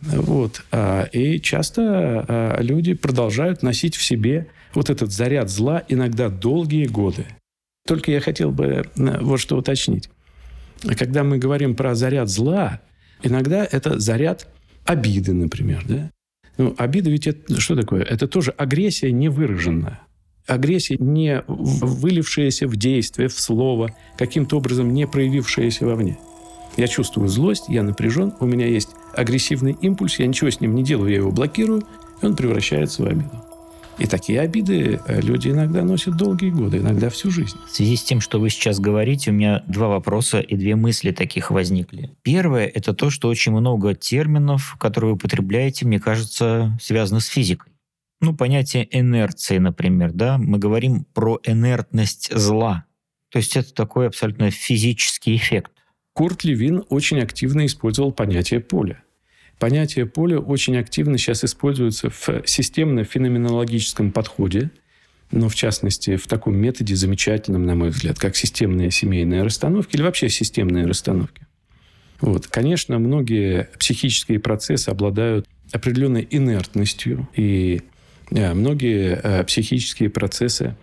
Вот. 0.00 0.64
А, 0.72 1.04
и 1.12 1.38
часто 1.40 1.82
а, 2.26 2.60
люди 2.60 2.94
продолжают 2.94 3.62
носить 3.62 3.96
в 3.96 4.02
себе 4.02 4.48
вот 4.74 4.90
этот 4.90 5.12
заряд 5.12 5.50
зла 5.50 5.82
иногда 5.88 6.28
долгие 6.28 6.86
годы. 6.86 7.26
Только 7.86 8.10
я 8.10 8.20
хотел 8.20 8.52
бы 8.52 8.64
э, 8.64 9.18
вот 9.20 9.40
что 9.40 9.56
уточнить. 9.56 10.08
Когда 10.98 11.24
мы 11.24 11.38
говорим 11.38 11.74
про 11.74 11.94
заряд 11.94 12.28
зла, 12.28 12.80
иногда 13.22 13.66
это 13.70 13.98
заряд 13.98 14.48
обиды, 14.84 15.32
например. 15.32 15.84
Да? 15.88 16.10
Ну, 16.58 16.74
обида 16.78 17.10
ведь 17.10 17.26
это 17.26 17.60
что 17.60 17.76
такое? 17.76 18.02
Это 18.02 18.26
тоже 18.28 18.50
агрессия 18.52 19.12
невыраженная. 19.12 20.00
Агрессия, 20.46 20.96
не 20.98 21.42
вылившаяся 21.46 22.66
в 22.66 22.76
действие, 22.76 23.28
в 23.28 23.38
слово, 23.38 23.94
каким-то 24.18 24.56
образом 24.56 24.92
не 24.92 25.06
проявившаяся 25.06 25.86
вовне. 25.86 26.18
Я 26.76 26.88
чувствую 26.88 27.28
злость, 27.28 27.64
я 27.68 27.82
напряжен, 27.82 28.34
у 28.40 28.46
меня 28.46 28.66
есть 28.66 28.88
агрессивный 29.14 29.76
импульс, 29.80 30.18
я 30.18 30.26
ничего 30.26 30.50
с 30.50 30.60
ним 30.60 30.74
не 30.74 30.82
делаю, 30.82 31.10
я 31.10 31.16
его 31.18 31.30
блокирую, 31.30 31.84
и 32.22 32.26
он 32.26 32.34
превращается 32.34 33.02
в 33.02 33.06
обиду. 33.06 33.51
И 34.02 34.06
такие 34.06 34.40
обиды 34.40 35.00
э, 35.06 35.20
люди 35.20 35.50
иногда 35.50 35.84
носят 35.84 36.16
долгие 36.16 36.50
годы, 36.50 36.78
иногда 36.78 37.08
всю 37.08 37.30
жизнь. 37.30 37.56
В 37.68 37.70
связи 37.70 37.94
с 37.94 38.02
тем, 38.02 38.20
что 38.20 38.40
вы 38.40 38.50
сейчас 38.50 38.80
говорите, 38.80 39.30
у 39.30 39.34
меня 39.34 39.62
два 39.68 39.86
вопроса 39.86 40.40
и 40.40 40.56
две 40.56 40.74
мысли 40.74 41.12
таких 41.12 41.52
возникли. 41.52 42.10
Первое— 42.22 42.66
это 42.74 42.94
то, 42.94 43.10
что 43.10 43.28
очень 43.28 43.52
много 43.52 43.94
терминов, 43.94 44.74
которые 44.80 45.10
вы 45.10 45.16
употребляете, 45.18 45.86
мне 45.86 46.00
кажется, 46.00 46.76
связаны 46.82 47.20
с 47.20 47.26
физикой. 47.26 47.70
Ну, 48.20 48.34
понятие 48.34 48.88
инерции, 48.90 49.58
например, 49.58 50.10
да, 50.10 50.36
мы 50.36 50.58
говорим 50.58 51.04
про 51.14 51.38
инертность 51.44 52.36
зла. 52.36 52.86
То 53.28 53.38
есть 53.38 53.56
это 53.56 53.72
такой 53.72 54.08
абсолютно 54.08 54.50
физический 54.50 55.36
эффект. 55.36 55.70
Курт 56.12 56.42
Левин 56.42 56.82
очень 56.88 57.20
активно 57.20 57.66
использовал 57.66 58.10
понятие 58.10 58.58
поля. 58.58 59.00
Понятие 59.62 60.06
поля 60.06 60.40
очень 60.40 60.76
активно 60.76 61.18
сейчас 61.18 61.44
используется 61.44 62.10
в 62.10 62.42
системно-феноменологическом 62.44 64.10
подходе, 64.10 64.72
но 65.30 65.48
в 65.48 65.54
частности 65.54 66.16
в 66.16 66.26
таком 66.26 66.56
методе 66.56 66.96
замечательном, 66.96 67.64
на 67.64 67.76
мой 67.76 67.90
взгляд, 67.90 68.18
как 68.18 68.34
системные 68.34 68.90
семейные 68.90 69.44
расстановки 69.44 69.94
или 69.94 70.02
вообще 70.02 70.28
системные 70.30 70.84
расстановки. 70.84 71.46
Вот. 72.20 72.48
Конечно, 72.48 72.98
многие 72.98 73.68
психические 73.78 74.40
процессы 74.40 74.88
обладают 74.88 75.46
определенной 75.70 76.26
инертностью, 76.28 77.28
и 77.36 77.82
э, 78.32 78.54
многие 78.54 79.20
э, 79.22 79.44
психические 79.44 80.10
процессы, 80.10 80.74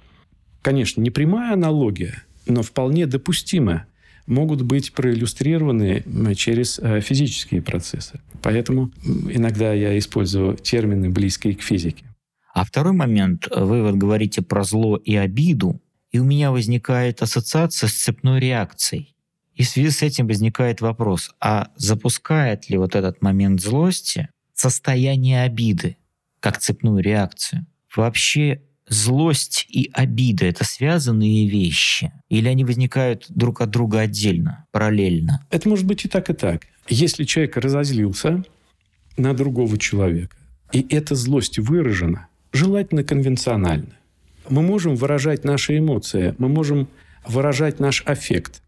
конечно, 0.61 1.01
не 1.01 1.09
прямая 1.09 1.51
аналогия, 1.51 2.23
но 2.45 2.63
вполне 2.63 3.07
допустимая 3.07 3.87
могут 4.29 4.61
быть 4.61 4.93
проиллюстрированы 4.93 6.03
через 6.35 6.79
э, 6.79 7.01
физические 7.01 7.61
процессы. 7.61 8.19
Поэтому 8.41 8.91
иногда 9.29 9.73
я 9.73 9.97
использую 9.97 10.55
термины, 10.55 11.09
близкие 11.09 11.55
к 11.55 11.61
физике. 11.61 12.05
А 12.53 12.63
второй 12.63 12.93
момент, 12.93 13.47
вы 13.53 13.83
вот 13.83 13.95
говорите 13.95 14.41
про 14.41 14.63
зло 14.63 14.97
и 14.97 15.15
обиду, 15.15 15.81
и 16.11 16.19
у 16.19 16.23
меня 16.23 16.51
возникает 16.51 17.21
ассоциация 17.21 17.87
с 17.87 17.93
цепной 17.93 18.39
реакцией. 18.39 19.15
И 19.55 19.63
в 19.63 19.69
связи 19.69 19.89
с 19.89 20.01
этим 20.01 20.27
возникает 20.27 20.79
вопрос, 20.81 21.31
а 21.39 21.69
запускает 21.75 22.69
ли 22.69 22.77
вот 22.77 22.95
этот 22.95 23.21
момент 23.21 23.61
злости 23.61 24.29
состояние 24.53 25.43
обиды 25.43 25.97
как 26.39 26.59
цепную 26.59 27.03
реакцию? 27.03 27.65
Вообще 27.95 28.61
злость 28.89 29.65
и 29.69 29.89
обида— 29.93 30.45
это 30.47 30.65
связанные 30.65 31.47
вещи? 31.47 32.11
Или 32.29 32.47
они 32.47 32.65
возникают 32.65 33.25
друг 33.29 33.61
от 33.61 33.69
друга 33.69 34.01
отдельно, 34.01 34.65
параллельно? 34.71 35.45
Это 35.49 35.69
может 35.69 35.85
быть 35.85 36.05
и 36.05 36.07
так, 36.07 36.29
и 36.29 36.33
так. 36.33 36.63
Если 36.89 37.23
человек 37.23 37.55
разозлился 37.57 38.43
на 39.15 39.33
другого 39.33 39.77
человека, 39.77 40.35
и 40.73 40.85
эта 40.89 41.15
злость 41.15 41.59
выражена, 41.59 42.27
желательно 42.51 43.03
конвенционально, 43.03 43.95
мы 44.49 44.61
можем 44.61 44.95
выражать 44.95 45.43
наши 45.43 45.77
эмоции, 45.77 46.35
мы 46.37 46.49
можем 46.49 46.87
выражать 47.27 47.79
наш 47.79 48.03
аффект. 48.05 48.61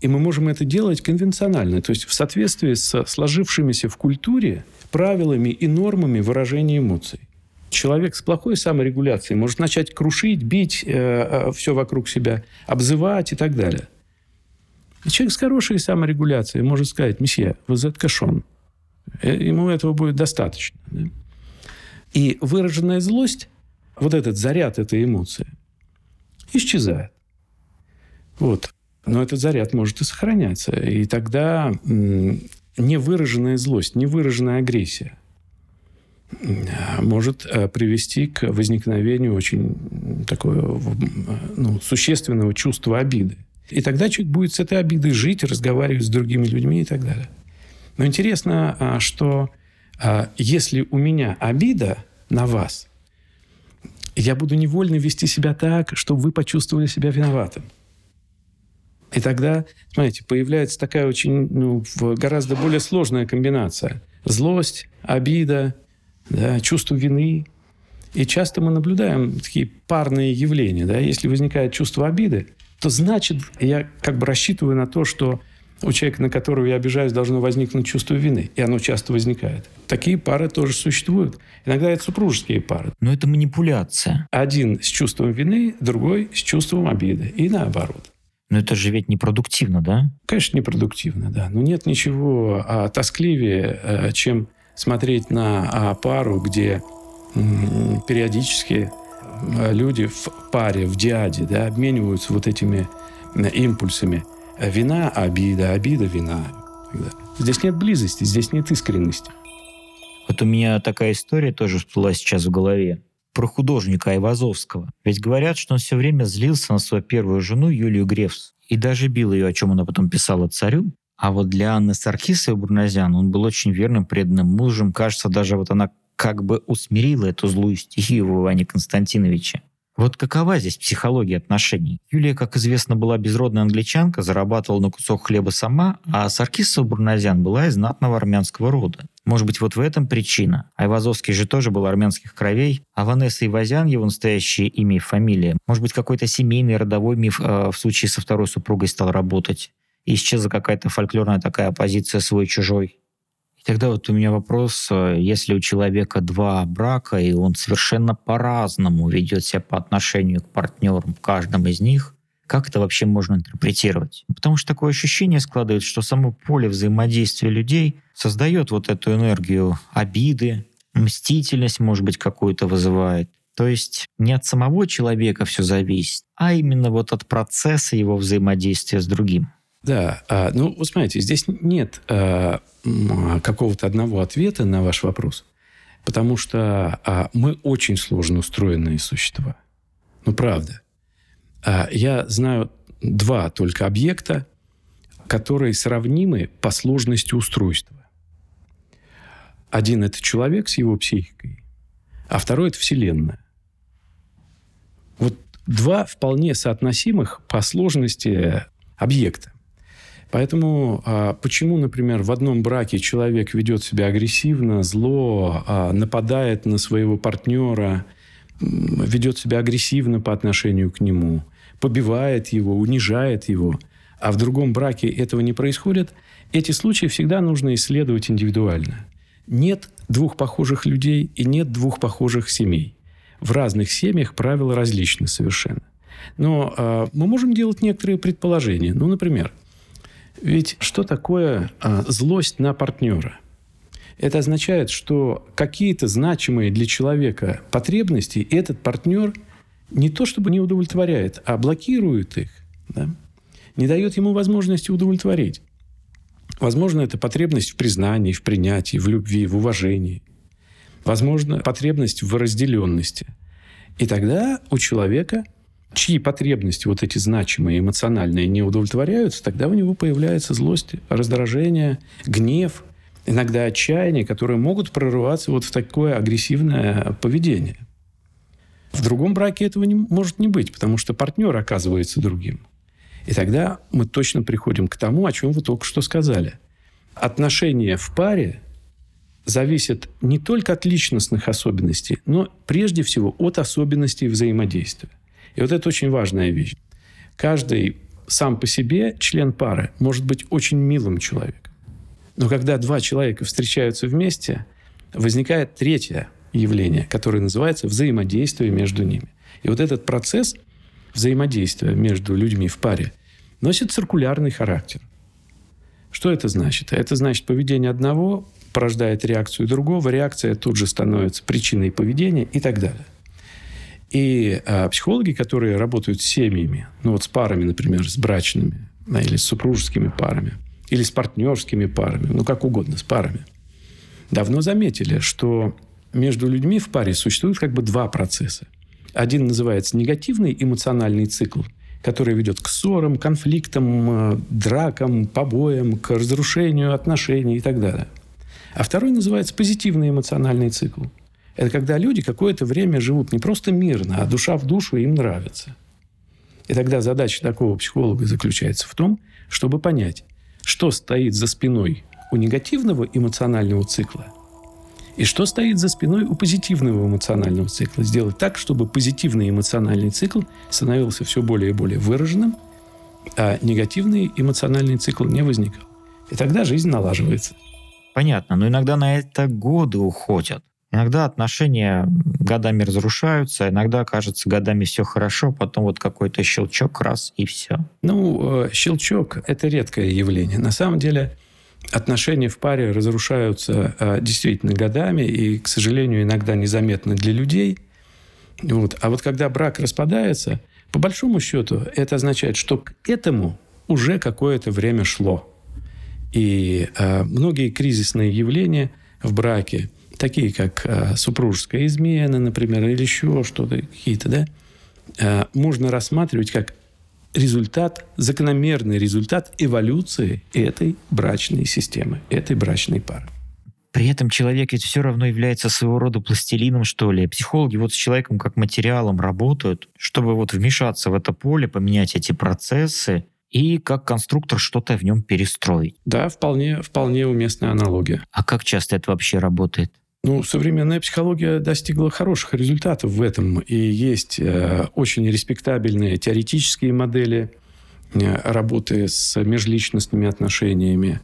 И 0.00 0.08
мы 0.08 0.18
можем 0.18 0.48
это 0.48 0.64
делать 0.64 1.00
конвенционально, 1.02 1.80
то 1.82 1.90
есть 1.90 2.04
в 2.04 2.12
соответствии 2.12 2.74
с 2.74 3.04
сложившимися 3.06 3.88
в 3.88 3.96
культуре 3.96 4.64
правилами 4.90 5.50
и 5.50 5.68
нормами 5.68 6.20
выражения 6.20 6.78
эмоций. 6.78 7.20
Человек 7.70 8.16
с 8.16 8.22
плохой 8.22 8.56
саморегуляцией 8.56 9.38
может 9.38 9.58
начать 9.58 9.94
крушить, 9.94 10.42
бить 10.42 10.84
э, 10.86 10.92
э, 10.92 11.52
все 11.52 11.74
вокруг 11.74 12.08
себя, 12.08 12.42
обзывать 12.66 13.32
и 13.32 13.36
так 13.36 13.54
далее. 13.54 13.88
И 15.04 15.10
человек 15.10 15.32
с 15.32 15.36
хорошей 15.36 15.78
саморегуляцией 15.78 16.64
может 16.64 16.88
сказать, 16.88 17.20
месье, 17.20 17.56
вы 17.66 17.76
заткашен. 17.76 18.42
Э, 19.20 19.34
ему 19.34 19.68
этого 19.68 19.92
будет 19.92 20.16
достаточно. 20.16 20.78
Да? 20.86 21.02
И 22.14 22.38
выраженная 22.40 23.00
злость, 23.00 23.48
вот 23.96 24.14
этот 24.14 24.38
заряд 24.38 24.78
этой 24.78 25.04
эмоции, 25.04 25.46
исчезает. 26.54 27.12
Вот. 28.38 28.72
Но 29.04 29.22
этот 29.22 29.40
заряд 29.40 29.74
может 29.74 30.00
и 30.00 30.04
сохраняться. 30.04 30.72
И 30.72 31.04
тогда 31.04 31.72
невыраженная 31.84 33.58
злость, 33.58 33.94
невыраженная 33.94 34.58
агрессия– 34.58 35.17
может 37.00 37.46
э, 37.46 37.68
привести 37.68 38.26
к 38.26 38.42
возникновению 38.48 39.34
очень 39.34 40.24
такого 40.26 40.80
ну, 41.56 41.80
существенного 41.80 42.54
чувства 42.54 42.98
обиды. 42.98 43.36
И 43.70 43.80
тогда 43.80 44.08
человек 44.08 44.32
будет 44.32 44.54
с 44.54 44.60
этой 44.60 44.78
обидой 44.78 45.12
жить, 45.12 45.44
разговаривать 45.44 46.04
с 46.04 46.08
другими 46.08 46.46
людьми 46.46 46.82
и 46.82 46.84
так 46.84 47.02
далее. 47.02 47.28
Но 47.96 48.06
интересно, 48.06 48.76
а, 48.78 49.00
что 49.00 49.50
а, 50.00 50.30
если 50.36 50.86
у 50.90 50.98
меня 50.98 51.36
обида 51.40 51.98
на 52.30 52.46
вас, 52.46 52.88
я 54.16 54.34
буду 54.34 54.54
невольно 54.54 54.96
вести 54.96 55.26
себя 55.26 55.54
так, 55.54 55.96
чтобы 55.96 56.20
вы 56.22 56.32
почувствовали 56.32 56.86
себя 56.86 57.10
виноватым. 57.10 57.64
И 59.12 59.20
тогда, 59.20 59.64
смотрите, 59.92 60.24
появляется 60.24 60.78
такая 60.78 61.06
очень, 61.06 61.48
ну, 61.50 61.84
гораздо 62.16 62.56
более 62.56 62.80
сложная 62.80 63.26
комбинация. 63.26 64.02
Злость, 64.24 64.88
обида, 65.02 65.74
да, 66.30 66.60
чувство 66.60 66.94
вины. 66.94 67.46
И 68.14 68.24
часто 68.26 68.60
мы 68.60 68.70
наблюдаем 68.70 69.38
такие 69.38 69.70
парные 69.86 70.32
явления. 70.32 70.86
Да? 70.86 70.98
Если 70.98 71.28
возникает 71.28 71.72
чувство 71.72 72.06
обиды, 72.06 72.48
то 72.80 72.88
значит, 72.88 73.38
я 73.60 73.88
как 74.00 74.18
бы 74.18 74.26
рассчитываю 74.26 74.76
на 74.76 74.86
то, 74.86 75.04
что 75.04 75.40
у 75.82 75.92
человека, 75.92 76.22
на 76.22 76.30
которого 76.30 76.66
я 76.66 76.76
обижаюсь, 76.76 77.12
должно 77.12 77.40
возникнуть 77.40 77.86
чувство 77.86 78.14
вины. 78.14 78.50
И 78.56 78.60
оно 78.60 78.78
часто 78.78 79.12
возникает. 79.12 79.68
Такие 79.86 80.18
пары 80.18 80.48
тоже 80.48 80.72
существуют. 80.72 81.38
Иногда 81.64 81.90
это 81.90 82.02
супружеские 82.02 82.60
пары. 82.60 82.92
Но 83.00 83.12
это 83.12 83.28
манипуляция. 83.28 84.26
Один 84.30 84.80
с 84.82 84.86
чувством 84.86 85.32
вины, 85.32 85.74
другой 85.80 86.30
с 86.32 86.38
чувством 86.38 86.88
обиды. 86.88 87.32
И 87.36 87.48
наоборот. 87.48 88.12
Но 88.50 88.58
это 88.58 88.74
же 88.74 88.90
ведь 88.90 89.08
непродуктивно, 89.08 89.82
да? 89.82 90.10
Конечно, 90.26 90.56
непродуктивно, 90.56 91.30
да. 91.30 91.48
Но 91.50 91.60
нет 91.60 91.86
ничего 91.86 92.64
а, 92.66 92.88
тоскливее, 92.88 93.78
э, 93.82 94.12
чем 94.12 94.48
смотреть 94.78 95.28
на 95.28 95.68
а, 95.70 95.94
пару, 95.94 96.40
где 96.40 96.82
периодически 98.06 98.90
а, 99.58 99.72
люди 99.72 100.06
в 100.06 100.28
паре, 100.52 100.86
в 100.86 100.96
диаде, 100.96 101.44
да, 101.44 101.66
обмениваются 101.66 102.32
вот 102.32 102.46
этими 102.46 102.88
импульсами. 103.34 104.24
Вина, 104.58 105.08
обида, 105.08 105.72
обида, 105.72 106.04
вина. 106.04 106.44
Здесь 107.38 107.62
нет 107.62 107.76
близости, 107.76 108.24
здесь 108.24 108.52
нет 108.52 108.70
искренности. 108.70 109.30
Вот 110.28 110.40
у 110.42 110.44
меня 110.44 110.80
такая 110.80 111.12
история 111.12 111.52
тоже 111.52 111.78
всплыла 111.78 112.12
сейчас 112.12 112.44
в 112.46 112.50
голове 112.50 113.02
про 113.34 113.46
художника 113.46 114.10
Айвазовского. 114.10 114.90
Ведь 115.04 115.20
говорят, 115.20 115.58
что 115.58 115.74
он 115.74 115.80
все 115.80 115.96
время 115.96 116.24
злился 116.24 116.72
на 116.72 116.78
свою 116.78 117.02
первую 117.02 117.40
жену 117.40 117.68
Юлию 117.68 118.06
Грефс 118.06 118.54
и 118.68 118.76
даже 118.76 119.08
бил 119.08 119.32
ее, 119.32 119.46
о 119.46 119.52
чем 119.52 119.72
она 119.72 119.84
потом 119.84 120.08
писала 120.08 120.48
царю. 120.48 120.92
А 121.18 121.32
вот 121.32 121.48
для 121.48 121.74
Анны 121.74 121.94
Саркисовой 121.94 122.58
Бурназян 122.58 123.14
он 123.14 123.30
был 123.30 123.42
очень 123.42 123.72
верным, 123.72 124.06
преданным 124.06 124.46
мужем. 124.46 124.92
Кажется, 124.92 125.28
даже 125.28 125.56
вот 125.56 125.70
она 125.70 125.90
как 126.14 126.44
бы 126.44 126.62
усмирила 126.66 127.26
эту 127.26 127.48
злую 127.48 127.76
стихию 127.76 128.26
в 128.26 128.42
Иване 128.42 128.64
Константиновиче. 128.64 129.62
Вот 129.96 130.16
какова 130.16 130.60
здесь 130.60 130.78
психология 130.78 131.38
отношений? 131.38 131.98
Юлия, 132.08 132.32
как 132.32 132.56
известно, 132.56 132.94
была 132.94 133.18
безродная 133.18 133.62
англичанка, 133.62 134.22
зарабатывала 134.22 134.80
на 134.80 134.90
кусок 134.92 135.26
хлеба 135.26 135.50
сама, 135.50 135.98
а 136.12 136.28
Саркисова 136.28 136.86
Бурназян 136.86 137.42
была 137.42 137.66
из 137.66 137.74
знатного 137.74 138.16
армянского 138.16 138.70
рода. 138.70 139.06
Может 139.24 139.44
быть, 139.48 139.60
вот 139.60 139.74
в 139.74 139.80
этом 139.80 140.06
причина. 140.06 140.70
Айвазовский 140.76 141.34
же 141.34 141.48
тоже 141.48 141.72
был 141.72 141.84
армянских 141.84 142.32
кровей, 142.32 142.84
а 142.94 143.04
Ванесса 143.04 143.44
Ивазян, 143.46 143.86
его 143.86 144.04
настоящее 144.04 144.68
имя 144.68 144.96
и 144.96 145.00
фамилия. 145.00 145.56
Может 145.66 145.82
быть, 145.82 145.92
какой-то 145.92 146.28
семейный 146.28 146.76
родовой 146.76 147.16
миф 147.16 147.40
э, 147.40 147.70
в 147.72 147.76
случае 147.76 148.08
со 148.08 148.20
второй 148.20 148.46
супругой 148.46 148.86
стал 148.86 149.10
работать 149.10 149.72
исчезла 150.14 150.48
какая-то 150.48 150.88
фольклорная 150.88 151.40
такая 151.40 151.72
позиция 151.72 152.20
свой-чужой. 152.20 152.98
И 153.56 153.62
тогда 153.64 153.88
вот 153.88 154.08
у 154.08 154.12
меня 154.12 154.30
вопрос, 154.30 154.88
э, 154.90 155.16
если 155.18 155.54
у 155.54 155.60
человека 155.60 156.20
два 156.20 156.64
брака, 156.64 157.18
и 157.18 157.32
он 157.32 157.54
совершенно 157.54 158.14
по-разному 158.14 159.08
ведет 159.08 159.44
себя 159.44 159.60
по 159.60 159.76
отношению 159.76 160.40
к 160.40 160.48
партнерам 160.50 161.14
в 161.14 161.20
каждом 161.20 161.66
из 161.66 161.80
них, 161.80 162.14
как 162.46 162.68
это 162.68 162.80
вообще 162.80 163.04
можно 163.04 163.34
интерпретировать? 163.34 164.24
Потому 164.34 164.56
что 164.56 164.68
такое 164.68 164.90
ощущение 164.90 165.38
складывается, 165.38 165.88
что 165.88 166.00
само 166.00 166.32
поле 166.32 166.68
взаимодействия 166.68 167.50
людей 167.50 168.00
создает 168.14 168.70
вот 168.70 168.88
эту 168.88 169.14
энергию 169.14 169.78
обиды, 169.92 170.66
мстительность, 170.94 171.78
может 171.78 172.04
быть, 172.04 172.16
какую-то 172.16 172.66
вызывает. 172.66 173.30
То 173.54 173.66
есть 173.66 174.06
не 174.18 174.32
от 174.32 174.44
самого 174.44 174.86
человека 174.86 175.44
все 175.44 175.62
зависит, 175.62 176.22
а 176.36 176.54
именно 176.54 176.90
вот 176.90 177.12
от 177.12 177.26
процесса 177.26 177.96
его 177.96 178.16
взаимодействия 178.16 179.00
с 179.00 179.06
другим. 179.06 179.48
Да, 179.88 180.22
а, 180.28 180.50
ну, 180.52 180.74
вы 180.74 180.84
смотрите, 180.84 181.18
здесь 181.18 181.46
нет 181.48 182.02
а, 182.08 182.60
какого-то 183.42 183.86
одного 183.86 184.20
ответа 184.20 184.66
на 184.66 184.82
ваш 184.82 185.02
вопрос, 185.02 185.46
потому 186.04 186.36
что 186.36 187.00
а, 187.06 187.30
мы 187.32 187.54
очень 187.62 187.96
сложно 187.96 188.40
устроенные 188.40 188.98
существа. 188.98 189.56
Ну, 190.26 190.34
правда. 190.34 190.82
Я 191.90 192.28
знаю 192.28 192.70
два 193.00 193.48
только 193.48 193.86
объекта, 193.86 194.46
которые 195.26 195.72
сравнимы 195.72 196.50
по 196.60 196.70
сложности 196.70 197.32
устройства. 197.32 197.96
Один– 199.70 200.04
это 200.04 200.20
человек 200.20 200.68
с 200.68 200.76
его 200.76 200.98
психикой, 200.98 201.64
а 202.28 202.38
второй– 202.38 202.68
это 202.70 202.78
Вселенная. 202.78 203.42
Вот 205.18 205.34
два 205.66 206.04
вполне 206.04 206.54
соотносимых 206.54 207.40
по 207.48 207.62
сложности 207.62 208.66
объекта. 208.98 209.52
Поэтому 210.30 211.02
а, 211.06 211.32
почему, 211.32 211.78
например, 211.78 212.22
в 212.22 212.30
одном 212.30 212.62
браке 212.62 212.98
человек 212.98 213.54
ведет 213.54 213.82
себя 213.82 214.06
агрессивно, 214.06 214.82
зло, 214.82 215.64
а, 215.66 215.92
нападает 215.92 216.66
на 216.66 216.76
своего 216.78 217.16
партнера, 217.16 218.04
ведет 218.60 219.38
себя 219.38 219.58
агрессивно 219.58 220.20
по 220.20 220.32
отношению 220.32 220.90
к 220.90 221.00
нему, 221.00 221.42
побивает 221.80 222.48
его, 222.48 222.76
унижает 222.76 223.48
его, 223.48 223.78
а 224.20 224.32
в 224.32 224.36
другом 224.36 224.72
браке 224.72 225.08
этого 225.08 225.40
не 225.40 225.52
происходит, 225.52 226.12
эти 226.52 226.72
случаи 226.72 227.06
всегда 227.06 227.40
нужно 227.40 227.74
исследовать 227.74 228.30
индивидуально. 228.30 229.06
нет 229.46 229.88
двух 230.08 230.36
похожих 230.36 230.86
людей 230.86 231.30
и 231.36 231.44
нет 231.44 231.70
двух 231.70 232.00
похожих 232.00 232.50
семей. 232.50 232.94
В 233.40 233.52
разных 233.52 233.90
семьях 233.92 234.34
правила 234.34 234.74
различны 234.74 235.26
совершенно. 235.26 235.82
Но 236.36 236.74
э, 236.76 237.06
мы 237.12 237.26
можем 237.26 237.54
делать 237.54 237.82
некоторые 237.82 238.18
предположения. 238.18 238.92
Ну, 238.94 239.06
например, 239.06 239.52
ведь 240.42 240.76
что 240.80 241.02
такое 241.02 241.70
э, 241.82 242.02
злость 242.08 242.58
на 242.58 242.74
партнера? 242.74 243.38
Это 244.18 244.38
означает, 244.38 244.90
что 244.90 245.46
какие-то 245.54 246.08
значимые 246.08 246.70
для 246.70 246.86
человека 246.86 247.60
потребности 247.70 248.40
этот 248.50 248.80
партнер 248.80 249.32
не 249.90 250.10
то 250.10 250.26
чтобы 250.26 250.50
не 250.50 250.60
удовлетворяет, 250.60 251.40
а 251.44 251.56
блокирует 251.56 252.36
их, 252.36 252.50
да? 252.88 253.08
не 253.76 253.86
дает 253.86 254.16
ему 254.16 254.32
возможности 254.32 254.90
удовлетворить. 254.90 255.62
Возможно, 256.60 257.02
это 257.02 257.16
потребность 257.16 257.70
в 257.70 257.76
признании, 257.76 258.32
в 258.32 258.42
принятии, 258.42 258.98
в 258.98 259.06
любви, 259.06 259.46
в 259.46 259.56
уважении. 259.56 260.22
Возможно, 261.04 261.60
потребность 261.60 262.22
в 262.22 262.36
разделенности. 262.36 263.26
И 263.98 264.06
тогда 264.06 264.60
у 264.70 264.78
человека, 264.78 265.44
чьи 265.98 266.18
потребности 266.18 266.86
вот 266.86 267.02
эти 267.02 267.18
значимые, 267.18 267.80
эмоциональные 267.80 268.46
не 268.46 268.62
удовлетворяются, 268.62 269.42
тогда 269.42 269.68
у 269.68 269.74
него 269.74 269.94
появляется 269.94 270.54
злость, 270.54 270.92
раздражение, 271.08 271.98
гнев, 272.24 272.84
иногда 273.26 273.64
отчаяние, 273.64 274.24
которые 274.24 274.58
могут 274.58 274.92
прорываться 274.92 275.50
вот 275.50 275.64
в 275.64 275.70
такое 275.70 276.16
агрессивное 276.16 277.16
поведение. 277.20 277.76
В 278.92 279.02
другом 279.02 279.34
браке 279.34 279.66
этого 279.66 279.84
не, 279.84 279.94
может 279.94 280.38
не 280.38 280.48
быть, 280.48 280.72
потому 280.72 280.96
что 280.96 281.14
партнер 281.14 281.54
оказывается 281.54 282.20
другим. 282.20 282.60
И 283.26 283.34
тогда 283.34 283.80
мы 283.90 284.06
точно 284.06 284.42
приходим 284.42 284.88
к 284.88 284.96
тому, 284.96 285.26
о 285.26 285.32
чем 285.32 285.52
вы 285.52 285.60
только 285.60 285.84
что 285.84 286.00
сказали. 286.00 286.54
Отношения 287.14 287.96
в 287.96 288.14
паре 288.14 288.62
зависят 289.44 290.08
не 290.22 290.38
только 290.38 290.74
от 290.74 290.84
личностных 290.86 291.48
особенностей, 291.48 292.18
но 292.24 292.48
прежде 292.66 293.02
всего 293.02 293.34
от 293.38 293.58
особенностей 293.58 294.28
взаимодействия. 294.28 295.10
И 295.58 295.60
вот 295.60 295.72
это 295.72 295.88
очень 295.88 296.08
важная 296.08 296.50
вещь. 296.50 296.76
Каждый 297.34 297.96
сам 298.28 298.60
по 298.60 298.68
себе 298.68 299.16
член 299.18 299.52
пары 299.52 299.90
может 299.98 300.24
быть 300.24 300.44
очень 300.50 300.78
милым 300.78 301.18
человеком. 301.18 301.72
Но 302.36 302.48
когда 302.48 302.78
два 302.78 303.00
человека 303.00 303.44
встречаются 303.44 304.06
вместе, 304.06 304.66
возникает 305.12 305.74
третье 305.74 306.28
явление, 306.52 307.08
которое 307.10 307.40
называется 307.40 307.88
взаимодействие 307.88 308.70
между 308.70 309.02
ними. 309.02 309.26
И 309.64 309.68
вот 309.68 309.80
этот 309.80 310.06
процесс 310.06 310.54
взаимодействия 311.12 311.92
между 311.92 312.36
людьми 312.36 312.68
в 312.68 312.78
паре 312.78 313.12
носит 313.60 313.90
циркулярный 313.90 314.52
характер. 314.52 315.00
Что 316.12 316.30
это 316.30 316.46
значит? 316.46 316.92
Это 316.92 317.16
значит, 317.16 317.46
поведение 317.46 317.90
одного 317.90 318.48
порождает 318.72 319.24
реакцию 319.24 319.66
другого, 319.66 320.08
реакция 320.10 320.54
тут 320.54 320.76
же 320.76 320.86
становится 320.86 321.42
причиной 321.42 321.90
поведения 321.90 322.44
и 322.44 322.60
так 322.60 322.78
далее. 322.78 323.04
И 324.10 324.62
а, 324.66 324.88
психологи, 324.88 325.32
которые 325.32 325.76
работают 325.76 326.22
с 326.22 326.24
семьями, 326.24 326.86
ну 327.02 327.12
вот 327.12 327.24
с 327.24 327.28
парами, 327.28 327.64
например, 327.64 328.08
с 328.08 328.16
брачными, 328.16 328.88
или 329.06 329.36
с 329.36 329.44
супружескими 329.44 330.12
парами, 330.16 330.54
или 330.90 331.02
с 331.02 331.10
партнерскими 331.10 331.86
парами, 331.86 332.28
ну 332.30 332.44
как 332.44 332.64
угодно, 332.64 332.96
с 332.96 333.02
парами, 333.02 333.44
давно 334.30 334.60
заметили, 334.60 335.18
что 335.18 335.76
между 336.12 336.48
людьми 336.48 336.78
в 336.78 336.88
паре 336.88 337.14
существует 337.14 337.58
как 337.58 337.72
бы 337.72 337.82
два 337.82 338.08
процесса. 338.08 338.66
Один 339.12 339.46
называется 339.46 339.96
негативный 339.96 340.56
эмоциональный 340.58 341.26
цикл– 341.26 341.62
который 342.02 342.34
ведет 342.34 342.60
к 342.60 342.68
ссорам, 342.68 343.16
конфликтам, 343.16 344.32
э, 344.32 344.38
дракам, 344.50 345.26
побоям, 345.26 345.98
к 345.98 346.10
разрушению 346.10 346.94
отношений 346.94 347.56
и 347.56 347.60
так 347.60 347.80
далее. 347.80 348.08
А 348.74 348.82
второй 348.82 349.10
называется 349.10 349.54
позитивный 349.54 350.10
эмоциональный 350.10 350.70
цикл. 350.70 351.02
Это 351.58 351.70
когда 351.70 351.98
люди 351.98 352.22
какое-то 352.22 352.64
время 352.64 353.00
живут 353.00 353.32
не 353.32 353.38
просто 353.38 353.72
мирно, 353.72 354.18
а 354.22 354.26
душа 354.26 354.56
в 354.56 354.64
душу 354.64 354.96
им 354.96 355.14
нравится. 355.14 355.76
И 356.68 356.72
тогда 356.72 357.00
задача 357.00 357.42
такого 357.42 357.76
психолога 357.76 358.24
заключается 358.26 358.88
в 358.88 358.94
том, 358.94 359.18
чтобы 359.48 359.78
понять, 359.78 360.24
что 360.62 360.90
стоит 360.90 361.34
за 361.34 361.46
спиной 361.46 362.04
у 362.30 362.36
негативного 362.36 363.04
эмоционального 363.12 363.84
цикла– 363.84 364.28
и 365.18 365.24
что 365.24 365.46
стоит 365.46 365.80
за 365.80 365.88
спиной 365.88 366.22
у 366.22 366.36
позитивного 366.36 367.04
эмоционального 367.08 367.68
цикла? 367.68 368.04
Сделать 368.04 368.38
так, 368.38 368.56
чтобы 368.56 368.86
позитивный 368.86 369.50
эмоциональный 369.50 370.10
цикл 370.10 370.42
становился 370.70 371.24
все 371.24 371.42
более 371.42 371.70
и 371.70 371.72
более 371.72 371.98
выраженным, 371.98 372.54
а 373.36 373.58
негативный 373.60 374.30
эмоциональный 374.36 374.96
цикл 374.96 375.24
не 375.24 375.42
возникал. 375.42 375.82
И 376.30 376.36
тогда 376.36 376.64
жизнь 376.64 376.88
налаживается. 376.88 377.56
Понятно, 378.14 378.54
но 378.54 378.68
иногда 378.68 378.96
на 378.96 379.18
это 379.18 379.48
годы 379.48 379.98
уходят. 379.98 380.62
Иногда 380.90 381.26
отношения 381.26 382.06
годами 382.08 382.82
разрушаются, 382.82 383.68
иногда 383.68 384.04
кажется 384.04 384.48
годами 384.48 384.84
все 384.84 385.04
хорошо, 385.04 385.52
потом 385.52 385.84
вот 385.84 385.98
какой-то 385.98 386.42
щелчок 386.42 387.02
раз 387.02 387.34
и 387.36 387.44
все. 387.44 387.78
Ну, 388.02 388.64
э, 388.64 388.70
щелчок– 388.72 389.38
это 389.46 389.68
редкое 389.68 390.08
явление. 390.08 390.58
На 390.58 390.70
самом 390.70 390.98
деле, 390.98 391.36
отношения 391.92 392.48
в 392.48 392.58
паре 392.58 392.90
разрушаются 392.92 393.94
а, 393.98 394.20
действительно 394.20 394.72
годами 394.72 395.22
и, 395.22 395.58
к 395.58 395.68
сожалению, 395.68 396.22
иногда 396.22 396.54
незаметно 396.54 397.14
для 397.14 397.32
людей. 397.32 397.78
Вот. 398.62 398.96
А 399.00 399.10
вот 399.10 399.20
когда 399.20 399.48
брак 399.50 399.78
распадается, 399.78 400.60
по 400.90 400.98
большому 400.98 401.38
счету, 401.40 401.82
это 401.94 402.16
означает, 402.16 402.56
что 402.56 402.78
к 402.78 403.08
этому 403.08 403.58
уже 403.88 404.18
какое-то 404.18 404.70
время 404.70 405.04
шло. 405.04 405.54
И 406.32 406.88
а, 406.96 407.24
многие 407.24 407.70
кризисные 407.70 408.30
явления 408.30 408.90
в 409.22 409.32
браке, 409.34 409.90
такие 410.18 410.52
как 410.52 410.84
а, 410.84 411.16
супружеская 411.16 411.86
измена, 411.86 412.38
например, 412.38 412.84
или 412.84 413.00
еще 413.00 413.42
что-то, 413.44 413.76
какие-то, 413.78 414.28
да, 414.28 414.46
а, 415.20 415.48
можно 415.54 415.90
рассматривать 415.90 416.50
как 416.50 416.74
результат, 417.34 418.04
закономерный 418.16 418.98
результат 418.98 419.52
эволюции 419.58 420.42
этой 420.52 420.96
брачной 421.10 421.64
системы, 421.64 422.20
этой 422.30 422.56
брачной 422.56 423.00
пары. 423.00 423.28
При 423.92 424.08
этом 424.08 424.28
человек 424.28 424.72
ведь 424.72 424.84
все 424.84 425.00
равно 425.00 425.26
является 425.26 425.70
своего 425.70 425.98
рода 425.98 426.20
пластилином, 426.20 426.84
что 426.84 427.10
ли. 427.10 427.26
Психологи 427.26 427.76
вот 427.76 427.92
с 427.92 427.96
человеком 427.96 428.38
как 428.38 428.56
материалом 428.56 429.18
работают, 429.20 429.88
чтобы 429.96 430.34
вот 430.34 430.52
вмешаться 430.52 431.10
в 431.10 431.14
это 431.14 431.32
поле, 431.32 431.68
поменять 431.68 432.14
эти 432.14 432.32
процессы 432.32 433.24
и 433.50 433.78
как 433.78 434.04
конструктор 434.04 434.58
что-то 434.58 434.96
в 434.98 435.02
нем 435.02 435.22
перестроить. 435.22 435.96
Да, 436.04 436.28
вполне, 436.28 436.82
вполне 436.82 437.26
уместная 437.26 437.70
аналогия. 437.70 438.22
А 438.30 438.44
как 438.44 438.62
часто 438.62 438.96
это 438.96 439.10
вообще 439.10 439.38
работает? 439.38 439.92
Ну, 440.24 440.42
современная 440.42 441.00
психология 441.00 441.60
достигла 441.60 442.10
хороших 442.10 442.54
результатов 442.54 443.12
в 443.12 443.22
этом. 443.22 443.60
И 443.60 443.76
есть 443.76 444.40
э, 444.40 444.88
очень 444.94 445.28
респектабельные 445.28 446.16
теоретические 446.16 446.92
модели 446.92 447.52
э, 448.14 448.40
работы 448.50 449.06
с 449.06 449.40
межличностными 449.40 450.26
отношениями. 450.26 451.20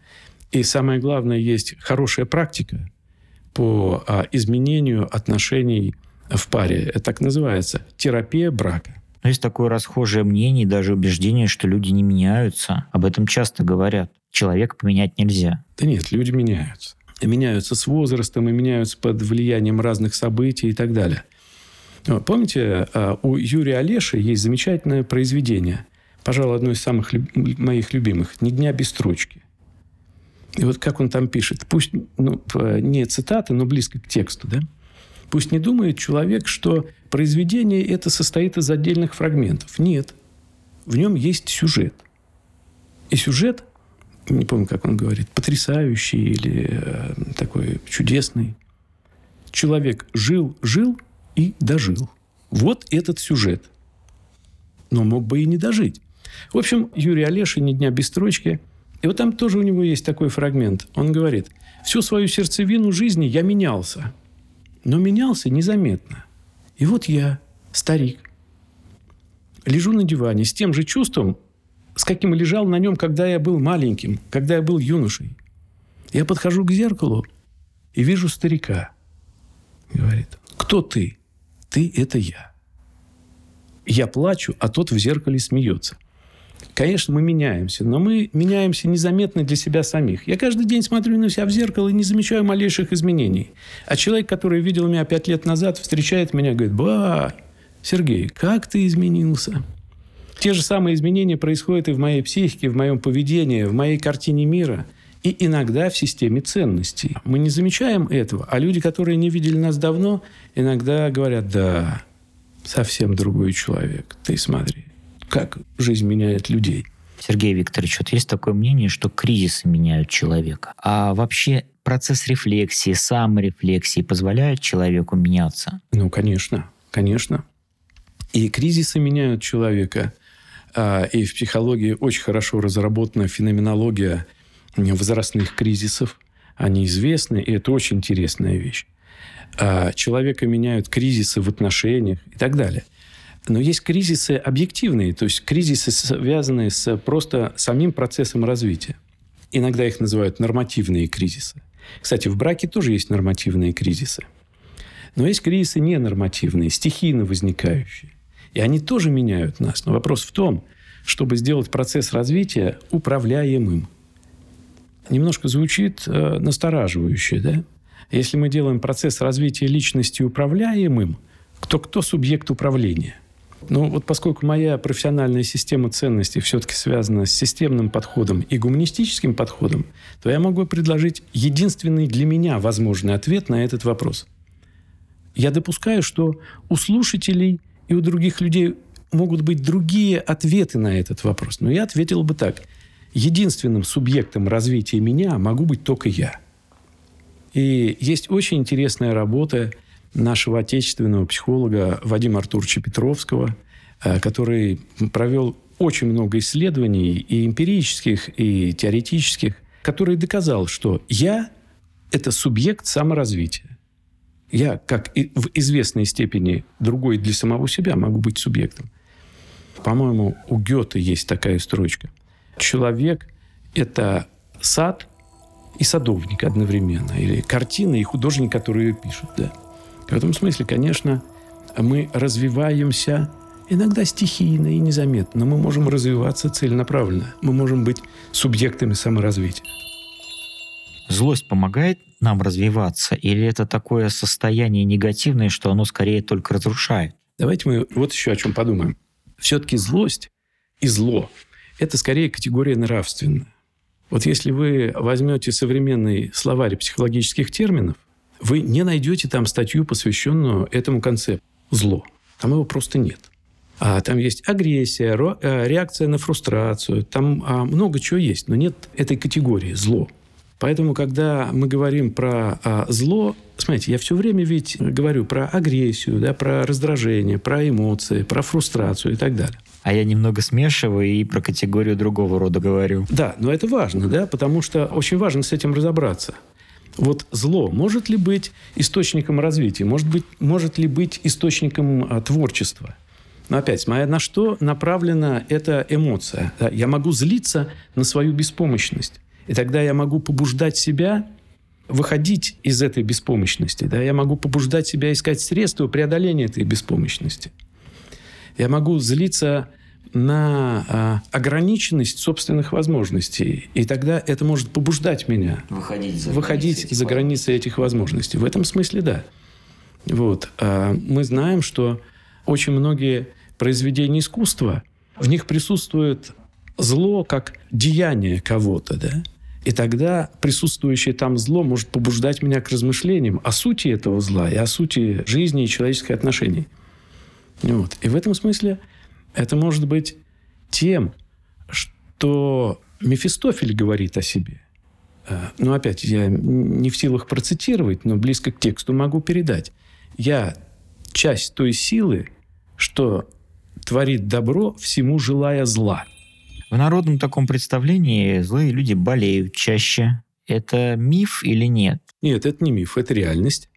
И 0.53 0.63
самое 0.63 1.01
главное, 1.01 1.39
есть 1.39 1.75
хорошая 1.81 2.25
практика 2.25 2.89
по 3.53 4.05
э, 4.07 4.25
изменению 4.31 5.09
отношений 5.15 5.97
в 6.31 6.47
паре. 6.47 6.85
Это 6.85 7.01
так 7.01 7.21
называется 7.21 7.85
терапия 7.97 8.53
брака. 8.53 9.03
Но 9.25 9.29
есть 9.29 9.43
такое 9.43 9.69
расхожее 9.69 10.23
мнение 10.23 10.65
и 10.65 10.69
даже 10.69 10.95
убеждение, 10.95 11.49
что 11.49 11.67
люди 11.67 11.91
не 11.91 12.05
меняются. 12.05 12.87
Об 12.93 13.05
этом 13.05 13.27
часто 13.27 13.65
говорят. 13.65 14.13
Человека 14.31 14.77
поменять 14.77 15.19
нельзя. 15.19 15.65
Да 15.77 15.87
нет, 15.87 16.13
люди 16.13 16.31
меняются 16.31 16.95
меняются 17.27 17.75
с 17.75 17.87
возрастом 17.87 18.49
и 18.49 18.53
меняются 18.53 18.99
под 18.99 19.23
влиянием 19.23 19.81
разных 19.81 20.15
событий 20.15 20.69
и 20.69 20.73
так 20.73 20.93
далее. 20.93 21.25
Помните, 22.27 22.87
а, 22.93 23.19
у 23.23 23.37
Юрия 23.37 23.79
Олеши 23.79 24.19
есть 24.19 24.43
замечательное 24.43 25.05
произведение, 25.05 25.87
пожалуй, 26.23 26.57
одно 26.57 26.73
из 26.73 26.81
самых 26.81 27.13
моих 27.35 27.93
любимых 27.95 28.41
«Ни 28.43 28.51
дня 28.51 28.73
без 28.73 28.89
строчки». 28.89 29.43
И 30.57 30.65
вот 30.65 30.79
как 30.79 31.01
он 31.01 31.09
там 31.09 31.29
пишет, 31.29 31.67
пусть 31.69 31.91
ну, 32.17 32.43
не 32.81 33.05
цитаты, 33.07 33.55
но 33.55 33.65
близко 33.65 33.99
к 33.99 34.07
тексту, 34.07 34.47
да? 34.47 34.61
Пусть 35.31 35.51
не 35.51 35.59
думает 35.59 35.99
человек, 35.99 36.47
что 36.47 36.87
произведение 37.11 37.85
это 37.85 38.09
состоит 38.09 38.57
из 38.57 38.71
отдельных 38.71 39.15
фрагментов. 39.15 39.79
Нет. 39.79 40.15
В 40.87 40.97
нем 40.97 41.17
есть 41.17 41.49
сюжет. 41.49 41.95
И 43.11 43.17
сюжет 43.17 43.65
не 44.29 44.45
помню, 44.45 44.67
как 44.67 44.85
он 44.85 44.97
говорит, 44.97 45.29
потрясающий 45.31 46.33
или 46.33 46.69
э, 46.71 47.15
такой 47.37 47.81
чудесный. 47.89 48.55
Человек 49.51 50.07
жил, 50.15 50.57
жил 50.63 50.99
и 51.37 51.55
дожил. 51.61 52.11
Вот 52.51 52.87
этот 52.91 53.19
сюжет. 53.19 53.65
Но 54.91 55.05
мог 55.05 55.25
бы 55.27 55.43
и 55.43 55.47
не 55.47 55.59
дожить. 55.59 56.01
В 56.53 56.59
общем, 56.59 56.91
Юрий 56.95 57.25
Олеша 57.25 57.61
«Ни 57.61 57.73
дня 57.73 57.91
без 57.91 58.09
строчки». 58.09 58.61
И 59.03 59.07
вот 59.07 59.17
там 59.17 59.33
тоже 59.33 59.59
у 59.59 59.63
него 59.63 59.83
есть 59.83 60.05
такой 60.05 60.29
фрагмент. 60.29 60.89
Он 60.95 61.13
говорит, 61.13 61.49
всю 61.85 62.01
свою 62.01 62.27
сердцевину 62.27 62.91
жизни 62.91 63.27
я 63.27 63.43
менялся. 63.43 64.15
Но 64.85 64.99
менялся 64.99 65.51
незаметно. 65.51 66.25
И 66.77 66.87
вот 66.87 67.05
я, 67.05 67.39
старик, 67.73 68.31
лежу 69.67 69.93
на 69.93 70.05
диване 70.05 70.45
с 70.45 70.53
тем 70.53 70.73
же 70.73 70.85
чувством, 70.85 71.37
с 71.95 72.05
каким 72.05 72.35
лежал 72.35 72.67
на 72.67 72.79
нем, 72.79 72.97
когда 72.97 73.27
я 73.27 73.39
был 73.39 73.59
маленьким, 73.59 74.21
когда 74.31 74.57
я 74.57 74.63
был 74.63 74.79
юношей. 74.79 75.37
Я 76.13 76.25
подхожу 76.25 76.65
к 76.65 76.73
зеркалу 76.73 77.25
и 77.93 78.03
вижу 78.03 78.29
старика. 78.29 78.93
Говорит, 79.93 80.39
кто 80.57 80.83
ты? 80.83 81.19
Ты– 81.71 81.93
это 81.97 82.19
я. 82.19 82.53
Я 83.87 84.07
плачу, 84.07 84.55
а 84.59 84.69
тот 84.69 84.91
в 84.91 84.99
зеркале 84.99 85.39
смеется. 85.39 85.99
Конечно, 86.73 87.15
мы 87.15 87.23
меняемся, 87.23 87.85
но 87.85 87.99
мы 87.99 88.31
меняемся 88.33 88.89
незаметно 88.89 89.45
для 89.45 89.57
себя 89.57 89.83
самих. 89.83 90.27
Я 90.27 90.37
каждый 90.37 90.67
день 90.67 90.83
смотрю 90.83 91.19
на 91.19 91.29
себя 91.29 91.47
в 91.47 91.51
зеркало 91.51 91.89
и 91.89 91.93
не 91.93 92.03
замечаю 92.03 92.45
малейших 92.45 92.93
изменений. 92.93 93.51
А 93.87 93.97
человек, 93.97 94.29
который 94.29 94.61
видел 94.61 94.89
меня 94.89 95.05
пять 95.05 95.29
лет 95.29 95.45
назад, 95.45 95.79
встречает 95.79 96.33
меня 96.33 96.53
и 96.53 96.55
говорит, 96.55 96.75
«Ба, 96.75 97.35
Сергей, 97.83 98.29
как 98.29 98.67
ты 98.67 98.87
изменился?» 98.87 99.63
Те 100.45 100.53
же 100.53 100.61
самые 100.61 100.95
изменения 100.95 101.39
происходят 101.39 101.89
и 101.89 101.93
в 101.93 101.99
моей 101.99 102.23
психике, 102.23 102.69
в 102.69 102.77
моем 102.77 102.99
поведении, 102.99 103.63
в 103.63 103.73
моей 103.73 103.97
картине 103.97 104.45
мира 104.45 104.85
и 105.23 105.35
иногда 105.39 105.89
в 105.89 105.97
системе 105.97 106.43
ценностей. 106.43 107.17
Мы 107.25 107.39
не 107.39 107.49
замечаем 107.49 108.09
этого, 108.09 108.47
а 108.51 108.59
люди, 108.59 108.79
которые 108.79 109.17
не 109.17 109.31
видели 109.31 109.57
нас 109.57 109.79
давно, 109.79 110.23
иногда 110.55 111.11
говорят, 111.11 111.49
да, 111.49 112.03
совсем 112.63 113.15
другой 113.15 113.55
человек, 113.55 114.19
ты 114.23 114.37
смотри 114.37 114.85
как 115.31 115.57
жизнь 115.79 116.07
меняет 116.07 116.51
людей. 116.51 116.85
Сергей 117.19 117.55
Викторович, 117.55 118.01
вот 118.01 118.11
есть 118.11 118.29
такое 118.29 118.53
мнение, 118.53 118.91
что 118.91 119.09
кризисы 119.09 119.67
меняют 119.67 120.11
человека. 120.11 120.75
А 120.77 121.15
вообще 121.15 121.65
процесс 121.85 122.27
рефлексии, 122.27 122.93
саморефлексии 122.93 124.03
позволяет 124.03 124.61
человеку 124.61 125.17
меняться? 125.17 125.81
Ну, 125.93 126.11
конечно, 126.11 126.69
конечно. 126.91 127.47
И 128.35 128.51
кризисы 128.51 128.99
меняют 128.99 129.41
человека. 129.41 130.13
А, 130.75 131.05
и 131.05 131.25
в 131.25 131.35
психологии 131.35 131.97
очень 131.99 132.23
хорошо 132.23 132.61
разработана 132.61 133.29
феноменология 133.29 134.27
возрастных 134.77 135.55
кризисов. 135.55 136.19
Они 136.57 136.85
известны, 136.85 137.41
и 137.41 137.53
это 137.53 137.73
очень 137.73 137.99
интересная 137.99 138.57
вещь. 138.57 138.87
А, 139.59 139.93
человека 139.93 140.47
меняют 140.47 140.89
кризисы 140.89 141.41
в 141.41 141.49
отношениях 141.49 142.19
и 142.33 142.39
так 142.39 142.57
далее. 142.57 142.85
Но 143.47 143.61
есть 143.61 143.83
кризисы 143.83 144.33
объективные, 144.33 145.13
то 145.13 145.25
есть 145.25 145.45
кризисы, 145.45 145.91
связанные 145.91 146.71
с 146.71 146.97
просто 146.97 147.53
самим 147.57 147.93
процессом 147.93 148.45
развития. 148.45 148.97
Иногда 149.53 149.87
их 149.87 150.01
называют 150.01 150.41
нормативные 150.41 151.07
кризисы. 151.07 151.63
Кстати, 152.01 152.29
в 152.29 152.37
браке 152.37 152.67
тоже 152.67 152.93
есть 152.93 153.11
нормативные 153.11 153.73
кризисы. 153.73 154.23
Но 155.15 155.27
есть 155.29 155.43
кризисы 155.43 155.79
ненормативные, 155.79 156.71
стихийно 156.71 157.25
возникающие. 157.25 158.14
И 158.55 158.61
они 158.61 158.81
тоже 158.81 159.11
меняют 159.11 159.61
нас. 159.61 159.85
Но 159.85 159.93
вопрос 159.93 160.23
в 160.23 160.33
том, 160.33 160.65
чтобы 161.05 161.37
сделать 161.37 161.71
процесс 161.71 162.13
развития 162.13 162.79
управляемым. 162.91 163.89
Немножко 165.11 165.49
звучит 165.49 166.05
э, 166.07 166.39
настораживающе, 166.39 167.41
да? 167.41 167.65
Если 168.11 168.37
мы 168.37 168.49
делаем 168.49 168.81
процесс 168.81 169.21
развития 169.21 169.67
личности 169.67 170.23
управляемым, 170.23 171.19
то 171.69 171.79
кто 171.79 172.01
субъект 172.01 172.51
управления? 172.51 173.17
Ну 173.69 173.89
вот 173.89 174.05
поскольку 174.05 174.47
моя 174.47 174.79
профессиональная 174.79 175.43
система 175.43 175.91
ценностей 175.91 176.41
все-таки 176.41 176.75
связана 176.75 177.25
с 177.27 177.33
системным 177.33 177.91
подходом 177.91 178.41
и 178.43 178.59
гуманистическим 178.59 179.35
подходом, 179.35 179.87
то 180.23 180.31
я 180.31 180.39
могу 180.39 180.67
предложить 180.67 181.23
единственный 181.33 182.07
для 182.07 182.27
меня 182.27 182.59
возможный 182.59 183.15
ответ 183.15 183.49
на 183.49 183.65
этот 183.65 183.85
вопрос. 183.85 184.27
Я 185.35 185.51
допускаю, 185.51 186.03
что 186.03 186.39
у 186.69 186.77
слушателей 186.77 187.61
и 187.89 187.95
у 187.95 188.01
других 188.01 188.41
людей 188.41 188.75
могут 189.13 189.43
быть 189.43 189.63
другие 189.63 190.19
ответы 190.19 190.79
на 190.79 190.99
этот 190.99 191.25
вопрос. 191.25 191.61
Но 191.61 191.71
я 191.71 191.85
ответил 191.85 192.23
бы 192.23 192.35
так. 192.35 192.63
Единственным 193.13 193.85
субъектом 193.85 194.49
развития 194.49 194.99
меня 195.01 195.39
могу 195.39 195.65
быть 195.65 195.85
только 195.85 196.09
я. 196.09 196.41
И 197.53 197.97
есть 198.01 198.31
очень 198.31 198.59
интересная 198.59 199.15
работа 199.15 199.71
нашего 200.15 200.61
отечественного 200.61 201.27
психолога 201.27 202.01
Вадима 202.03 202.41
Артуровича 202.41 202.81
Петровского, 202.81 203.57
э, 204.03 204.19
который 204.19 204.81
провел 205.13 205.57
очень 205.79 206.09
много 206.09 206.39
исследований 206.39 207.15
и 207.15 207.47
эмпирических, 207.47 208.31
и 208.37 208.73
теоретических, 208.73 209.55
который 209.83 210.17
доказал, 210.17 210.67
что 210.67 211.03
я– 211.09 211.51
это 212.13 212.31
субъект 212.31 212.87
саморазвития. 212.87 213.74
Я, 214.55 214.79
как 214.79 215.11
и 215.17 215.33
в 215.35 215.49
известной 215.55 216.05
степени 216.05 216.65
другой 216.79 217.19
для 217.19 217.33
самого 217.33 217.67
себя, 217.67 217.97
могу 217.97 218.21
быть 218.21 218.39
субъектом. 218.39 218.89
По-моему, 219.83 220.37
у 220.49 220.59
Гёте 220.59 221.01
есть 221.01 221.29
такая 221.29 221.59
строчка. 221.59 222.09
Человек– 222.57 223.27
это 223.75 224.29
сад 224.61 225.09
и 225.81 225.83
садовник 225.83 226.45
одновременно. 226.45 227.11
Или 227.19 227.41
картина 227.41 227.97
и 227.97 228.05
художник, 228.05 228.53
который 228.53 228.87
ее 228.87 228.95
пишет. 228.95 229.29
Да. 229.37 229.53
В 230.09 230.13
этом 230.13 230.33
смысле, 230.33 230.65
конечно, 230.65 231.25
мы 231.77 232.09
развиваемся 232.13 233.33
иногда 233.69 234.05
стихийно 234.05 234.69
и 234.69 234.79
незаметно, 234.79 235.45
но 235.45 235.47
мы 235.47 235.59
можем 235.61 235.89
развиваться 235.89 236.49
целенаправленно. 236.49 237.35
Мы 237.43 237.53
можем 237.53 237.83
быть 237.83 238.01
субъектами 238.31 238.93
саморазвития. 238.93 239.65
Злость 241.09 241.49
помогает 241.49 241.99
нам 242.21 242.41
развиваться? 242.41 243.15
Или 243.15 243.47
это 243.47 243.67
такое 243.67 244.09
состояние 244.09 244.85
негативное, 244.85 245.49
что 245.49 245.71
оно 245.71 245.85
скорее 245.85 246.23
только 246.23 246.55
разрушает? 246.55 247.15
Давайте 247.39 247.69
мы 247.69 247.87
вот 247.95 248.13
еще 248.13 248.33
о 248.33 248.37
чем 248.37 248.55
подумаем. 248.55 248.97
Все-таки 249.39 249.77
злость 249.77 250.31
и 250.81 250.87
зло– 250.87 251.31
это 251.79 251.99
скорее 251.99 252.31
категория 252.31 252.77
нравственная. 252.77 253.47
Вот 254.11 254.27
если 254.27 254.51
вы 254.51 254.93
возьмете 254.95 255.51
современный 255.51 256.31
словарь 256.33 256.77
психологических 256.77 257.51
терминов, 257.51 257.97
вы 258.41 258.61
не 258.61 258.85
найдете 258.85 259.29
там 259.29 259.47
статью, 259.47 259.85
посвященную 259.85 260.69
этому 260.71 261.01
концепту– 261.01 261.45
зло. 261.71 262.05
Там 262.39 262.53
его 262.53 262.65
просто 262.65 262.99
нет. 262.99 263.19
А 263.81 264.01
там 264.01 264.19
есть 264.19 264.49
агрессия, 264.49 265.17
э, 265.41 265.67
реакция 265.67 266.07
на 266.09 266.19
фрустрацию, 266.19 267.05
там 267.05 267.43
а, 267.45 267.65
много 267.65 267.99
чего 267.99 268.19
есть, 268.19 268.47
но 268.49 268.55
нет 268.55 268.89
этой 268.97 269.17
категории– 269.17 269.73
зло. 269.75 270.09
Поэтому, 270.59 270.95
когда 270.95 271.51
мы 271.53 271.67
говорим 271.67 272.11
про 272.13 272.59
а, 272.65 272.87
зло, 272.89 273.37
смотрите, 273.57 273.93
я 273.93 273.99
все 273.99 274.15
время 274.15 274.45
ведь 274.45 274.77
говорю 274.81 275.25
про 275.25 275.47
агрессию, 275.47 276.21
да, 276.21 276.33
про 276.33 276.65
раздражение, 276.65 277.39
про 277.39 277.69
эмоции, 277.69 278.23
про 278.23 278.43
фрустрацию 278.43 279.15
и 279.15 279.17
так 279.17 279.35
далее. 279.37 279.59
А 279.83 279.93
я 279.93 280.05
немного 280.05 280.41
смешиваю 280.41 281.07
и 281.07 281.25
про 281.25 281.43
категорию 281.43 281.97
другого 281.97 282.39
рода 282.39 282.61
говорю. 282.61 283.07
Да, 283.11 283.35
но 283.39 283.53
это 283.53 283.67
важно, 283.67 284.09
да, 284.09 284.27
потому 284.27 284.63
что 284.63 284.87
очень 284.87 285.19
важно 285.19 285.43
с 285.43 285.53
этим 285.53 285.75
разобраться. 285.75 286.35
Вот 286.97 287.27
зло 287.33 287.71
может 287.71 288.09
ли 288.09 288.17
быть 288.17 288.53
источником 288.77 289.41
развития? 289.41 289.85
Может, 289.85 290.09
быть, 290.09 290.25
может 290.39 290.79
ли 290.79 290.87
быть 290.87 291.21
источником 291.25 292.07
а, 292.09 292.21
творчества? 292.21 292.97
Но 293.49 293.59
опять, 293.59 293.87
моя 293.87 294.07
на 294.07 294.19
что 294.19 294.57
направлена 294.61 295.45
эта 295.49 295.85
эмоция? 295.89 296.53
Да, 296.59 296.69
я 296.69 296.87
могу 296.87 297.13
злиться 297.13 297.69
на 297.95 298.05
свою 298.05 298.33
беспомощность. 298.33 299.21
И 299.47 299.55
тогда 299.55 299.83
я 299.83 299.95
могу 299.95 300.21
побуждать 300.21 300.77
себя 300.77 301.27
выходить 301.89 302.57
из 302.63 302.83
этой 302.83 303.03
беспомощности. 303.03 303.85
Да? 303.85 304.01
Я 304.01 304.15
могу 304.15 304.37
побуждать 304.37 304.87
себя 304.87 305.13
искать 305.13 305.41
средства 305.41 305.87
преодоления 305.87 306.47
этой 306.47 306.65
беспомощности. 306.65 307.53
Я 308.57 308.69
могу 308.69 308.99
злиться 308.99 309.69
на 310.15 310.87
а, 310.89 311.23
ограниченность 311.33 312.19
собственных 312.19 312.73
возможностей. 312.73 313.69
И 313.75 313.85
тогда 313.85 314.23
это 314.25 314.45
может 314.45 314.69
побуждать 314.69 315.29
меня 315.29 315.65
выходить 315.69 316.23
за, 316.23 316.31
выходить 316.31 316.77
границы, 316.77 316.95
за 316.95 317.05
границы 317.05 317.53
этих 317.53 317.79
возможностей. 317.79 318.39
В 318.39 318.45
этом 318.45 318.65
смысле 318.65 319.03
да. 319.03 319.25
Вот. 320.07 320.51
А 320.59 320.95
мы 320.95 321.25
знаем, 321.25 321.63
что 321.63 322.01
очень 322.47 322.73
многие 322.73 323.29
произведения 323.59 324.21
искусства, 324.21 324.83
в 325.17 325.29
них 325.29 325.47
присутствует 325.47 326.31
зло 326.79 327.25
как 327.25 327.55
деяние 327.71 328.41
кого-то, 328.41 328.97
да? 328.97 329.23
И 329.65 329.73
тогда 329.73 330.31
присутствующее 330.41 331.15
там 331.15 331.39
зло 331.39 331.63
может 331.63 331.89
побуждать 331.89 332.43
меня 332.43 332.61
к 332.61 332.69
размышлениям 332.69 333.41
о 333.45 333.53
сути 333.53 333.89
этого 333.89 334.21
зла 334.21 334.51
и 334.51 334.57
о 334.57 334.67
сути 334.67 335.25
жизни 335.27 335.65
и 335.65 335.69
человеческих 335.69 336.11
отношений. 336.11 336.69
Вот. 337.63 337.97
И 338.03 338.09
в 338.09 338.17
этом 338.17 338.35
смысле 338.35 338.79
это 339.35 339.57
может 339.57 339.87
быть 339.87 340.17
тем, 340.71 341.15
что 341.69 342.81
Мефистофель 343.01 343.75
говорит 343.75 344.17
о 344.19 344.23
себе. 344.23 344.61
Э, 345.29 345.49
но 345.59 345.73
опять, 345.73 346.05
я 346.05 346.27
не 346.29 346.91
в 346.91 346.97
силах 346.97 347.27
процитировать, 347.27 348.05
но 348.05 348.17
близко 348.17 348.53
к 348.53 348.61
тексту 348.61 348.93
могу 348.93 349.21
передать. 349.21 349.73
Я 350.19 350.57
часть 351.13 351.55
той 351.55 351.73
силы, 351.73 352.29
что 352.77 353.29
творит 353.85 354.29
добро, 354.29 354.75
всему 354.75 355.19
желая 355.19 355.65
зла. 355.65 356.05
В 356.71 356.77
народном 356.77 357.19
таком 357.19 357.47
представлении 357.47 358.41
злые 358.41 358.73
люди 358.73 358.95
болеют 358.95 359.55
чаще. 359.55 360.23
Это 360.47 360.97
миф 360.97 361.43
или 361.43 361.67
нет? 361.67 362.03
Нет, 362.23 362.47
это 362.47 362.65
не 362.65 362.71
миф, 362.71 362.99
это 362.99 363.15
реальность. 363.15 363.69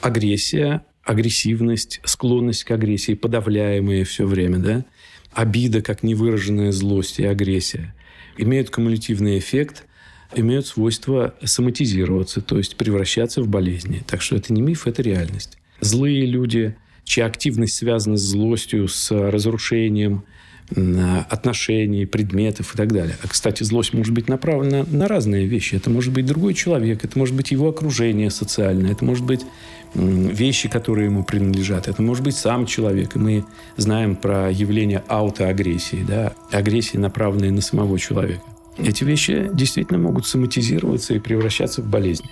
Агрессия 0.00 0.84
агрессивность, 1.04 2.00
склонность 2.04 2.64
к 2.64 2.70
агрессии, 2.70 3.14
подавляемые 3.14 4.04
все 4.04 4.26
время, 4.26 4.58
да, 4.58 4.84
обида 5.32 5.82
как 5.82 6.02
невыраженная 6.02 6.72
злость 6.72 7.18
и 7.20 7.26
агрессия, 7.26 7.94
имеют 8.38 8.70
кумулятивный 8.70 9.38
эффект 9.38 9.84
имеют 10.36 10.66
свойство 10.66 11.34
соматизироваться, 11.44 12.40
то 12.40 12.58
есть 12.58 12.76
превращаться 12.76 13.40
в 13.40 13.46
болезни. 13.46 14.02
Так 14.04 14.20
что 14.20 14.34
это 14.34 14.52
не 14.52 14.62
миф, 14.62 14.88
это 14.88 15.00
реальность. 15.00 15.58
Злые 15.80 16.26
люди, 16.26 16.76
чья 17.04 17.26
активность 17.26 17.76
связана 17.76 18.16
с 18.16 18.22
злостью, 18.22 18.88
с 18.88 19.12
разрушением, 19.12 20.24
отношений, 21.28 22.06
предметов 22.06 22.74
и 22.74 22.76
так 22.76 22.92
далее. 22.92 23.16
А, 23.22 23.28
кстати, 23.28 23.62
злость 23.62 23.92
может 23.92 24.14
быть 24.14 24.28
направлена 24.28 24.84
на 24.90 25.08
разные 25.08 25.46
вещи. 25.46 25.74
Это 25.74 25.90
может 25.90 26.12
быть 26.12 26.26
другой 26.26 26.54
человек, 26.54 27.04
это 27.04 27.18
может 27.18 27.34
быть 27.34 27.50
его 27.50 27.68
окружение 27.68 28.30
социальное, 28.30 28.92
это 28.92 29.04
может 29.04 29.24
быть 29.24 29.42
вещи, 29.94 30.68
которые 30.68 31.06
ему 31.06 31.22
принадлежат, 31.22 31.86
это 31.86 32.02
может 32.02 32.24
быть 32.24 32.36
сам 32.36 32.66
человек. 32.66 33.14
И 33.14 33.18
мы 33.18 33.44
знаем 33.76 34.16
про 34.16 34.50
явление 34.50 35.04
аутоагрессии, 35.08 36.04
да, 36.06 36.32
агрессии, 36.50 36.96
направленной 36.96 37.50
на 37.50 37.60
самого 37.60 37.98
человека. 37.98 38.42
Эти 38.78 39.04
вещи 39.04 39.50
действительно 39.52 40.00
могут 40.00 40.26
соматизироваться 40.26 41.14
и 41.14 41.20
превращаться 41.20 41.80
в 41.80 41.88
болезни. 41.88 42.28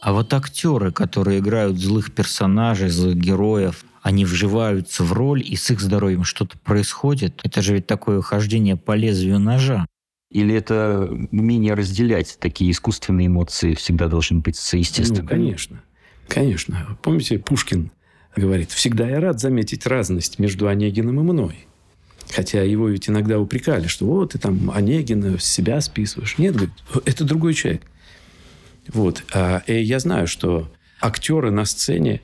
А 0.00 0.12
вот 0.12 0.32
актеры, 0.34 0.92
которые 0.92 1.38
играют 1.38 1.78
злых 1.78 2.12
персонажей, 2.12 2.88
злых 2.90 3.16
героев, 3.16 3.84
они 4.02 4.24
вживаются 4.24 5.04
в 5.04 5.12
роль, 5.12 5.42
и 5.44 5.56
с 5.56 5.70
их 5.70 5.80
здоровьем 5.80 6.24
что-то 6.24 6.58
происходит. 6.58 7.40
Это 7.42 7.62
же 7.62 7.74
ведь 7.74 7.86
такое 7.86 8.20
хождение 8.22 8.76
по 8.76 8.94
лезвию 8.94 9.38
ножа. 9.38 9.86
Или 10.30 10.54
это 10.54 11.08
умение 11.30 11.74
разделять 11.74 12.36
такие 12.38 12.70
искусственные 12.70 13.28
эмоции 13.28 13.74
всегда 13.74 14.08
должен 14.08 14.40
быть 14.40 14.56
естественным? 14.72 15.24
Ну, 15.24 15.28
конечно. 15.28 15.82
Конечно. 16.28 16.98
Помните, 17.02 17.38
Пушкин 17.38 17.90
говорит, 18.36 18.70
«Всегда 18.70 19.08
я 19.08 19.20
рад 19.20 19.40
заметить 19.40 19.86
разность 19.86 20.38
между 20.38 20.68
Онегиным 20.68 21.20
и 21.20 21.22
мной». 21.22 21.66
Хотя 22.30 22.62
его 22.62 22.88
ведь 22.88 23.08
иногда 23.08 23.40
упрекали, 23.40 23.86
что 23.86 24.04
вот 24.04 24.32
ты 24.32 24.38
там 24.38 24.70
Онегина 24.70 25.38
с 25.38 25.44
себя 25.44 25.80
списываешь. 25.80 26.36
Нет, 26.36 26.54
говорит, 26.54 26.74
это 27.06 27.24
другой 27.24 27.54
человек. 27.54 27.82
Вот. 28.88 29.24
А, 29.32 29.62
и 29.66 29.82
я 29.82 29.98
знаю, 29.98 30.26
что 30.26 30.70
актеры 31.00 31.50
на 31.50 31.64
сцене 31.64 32.20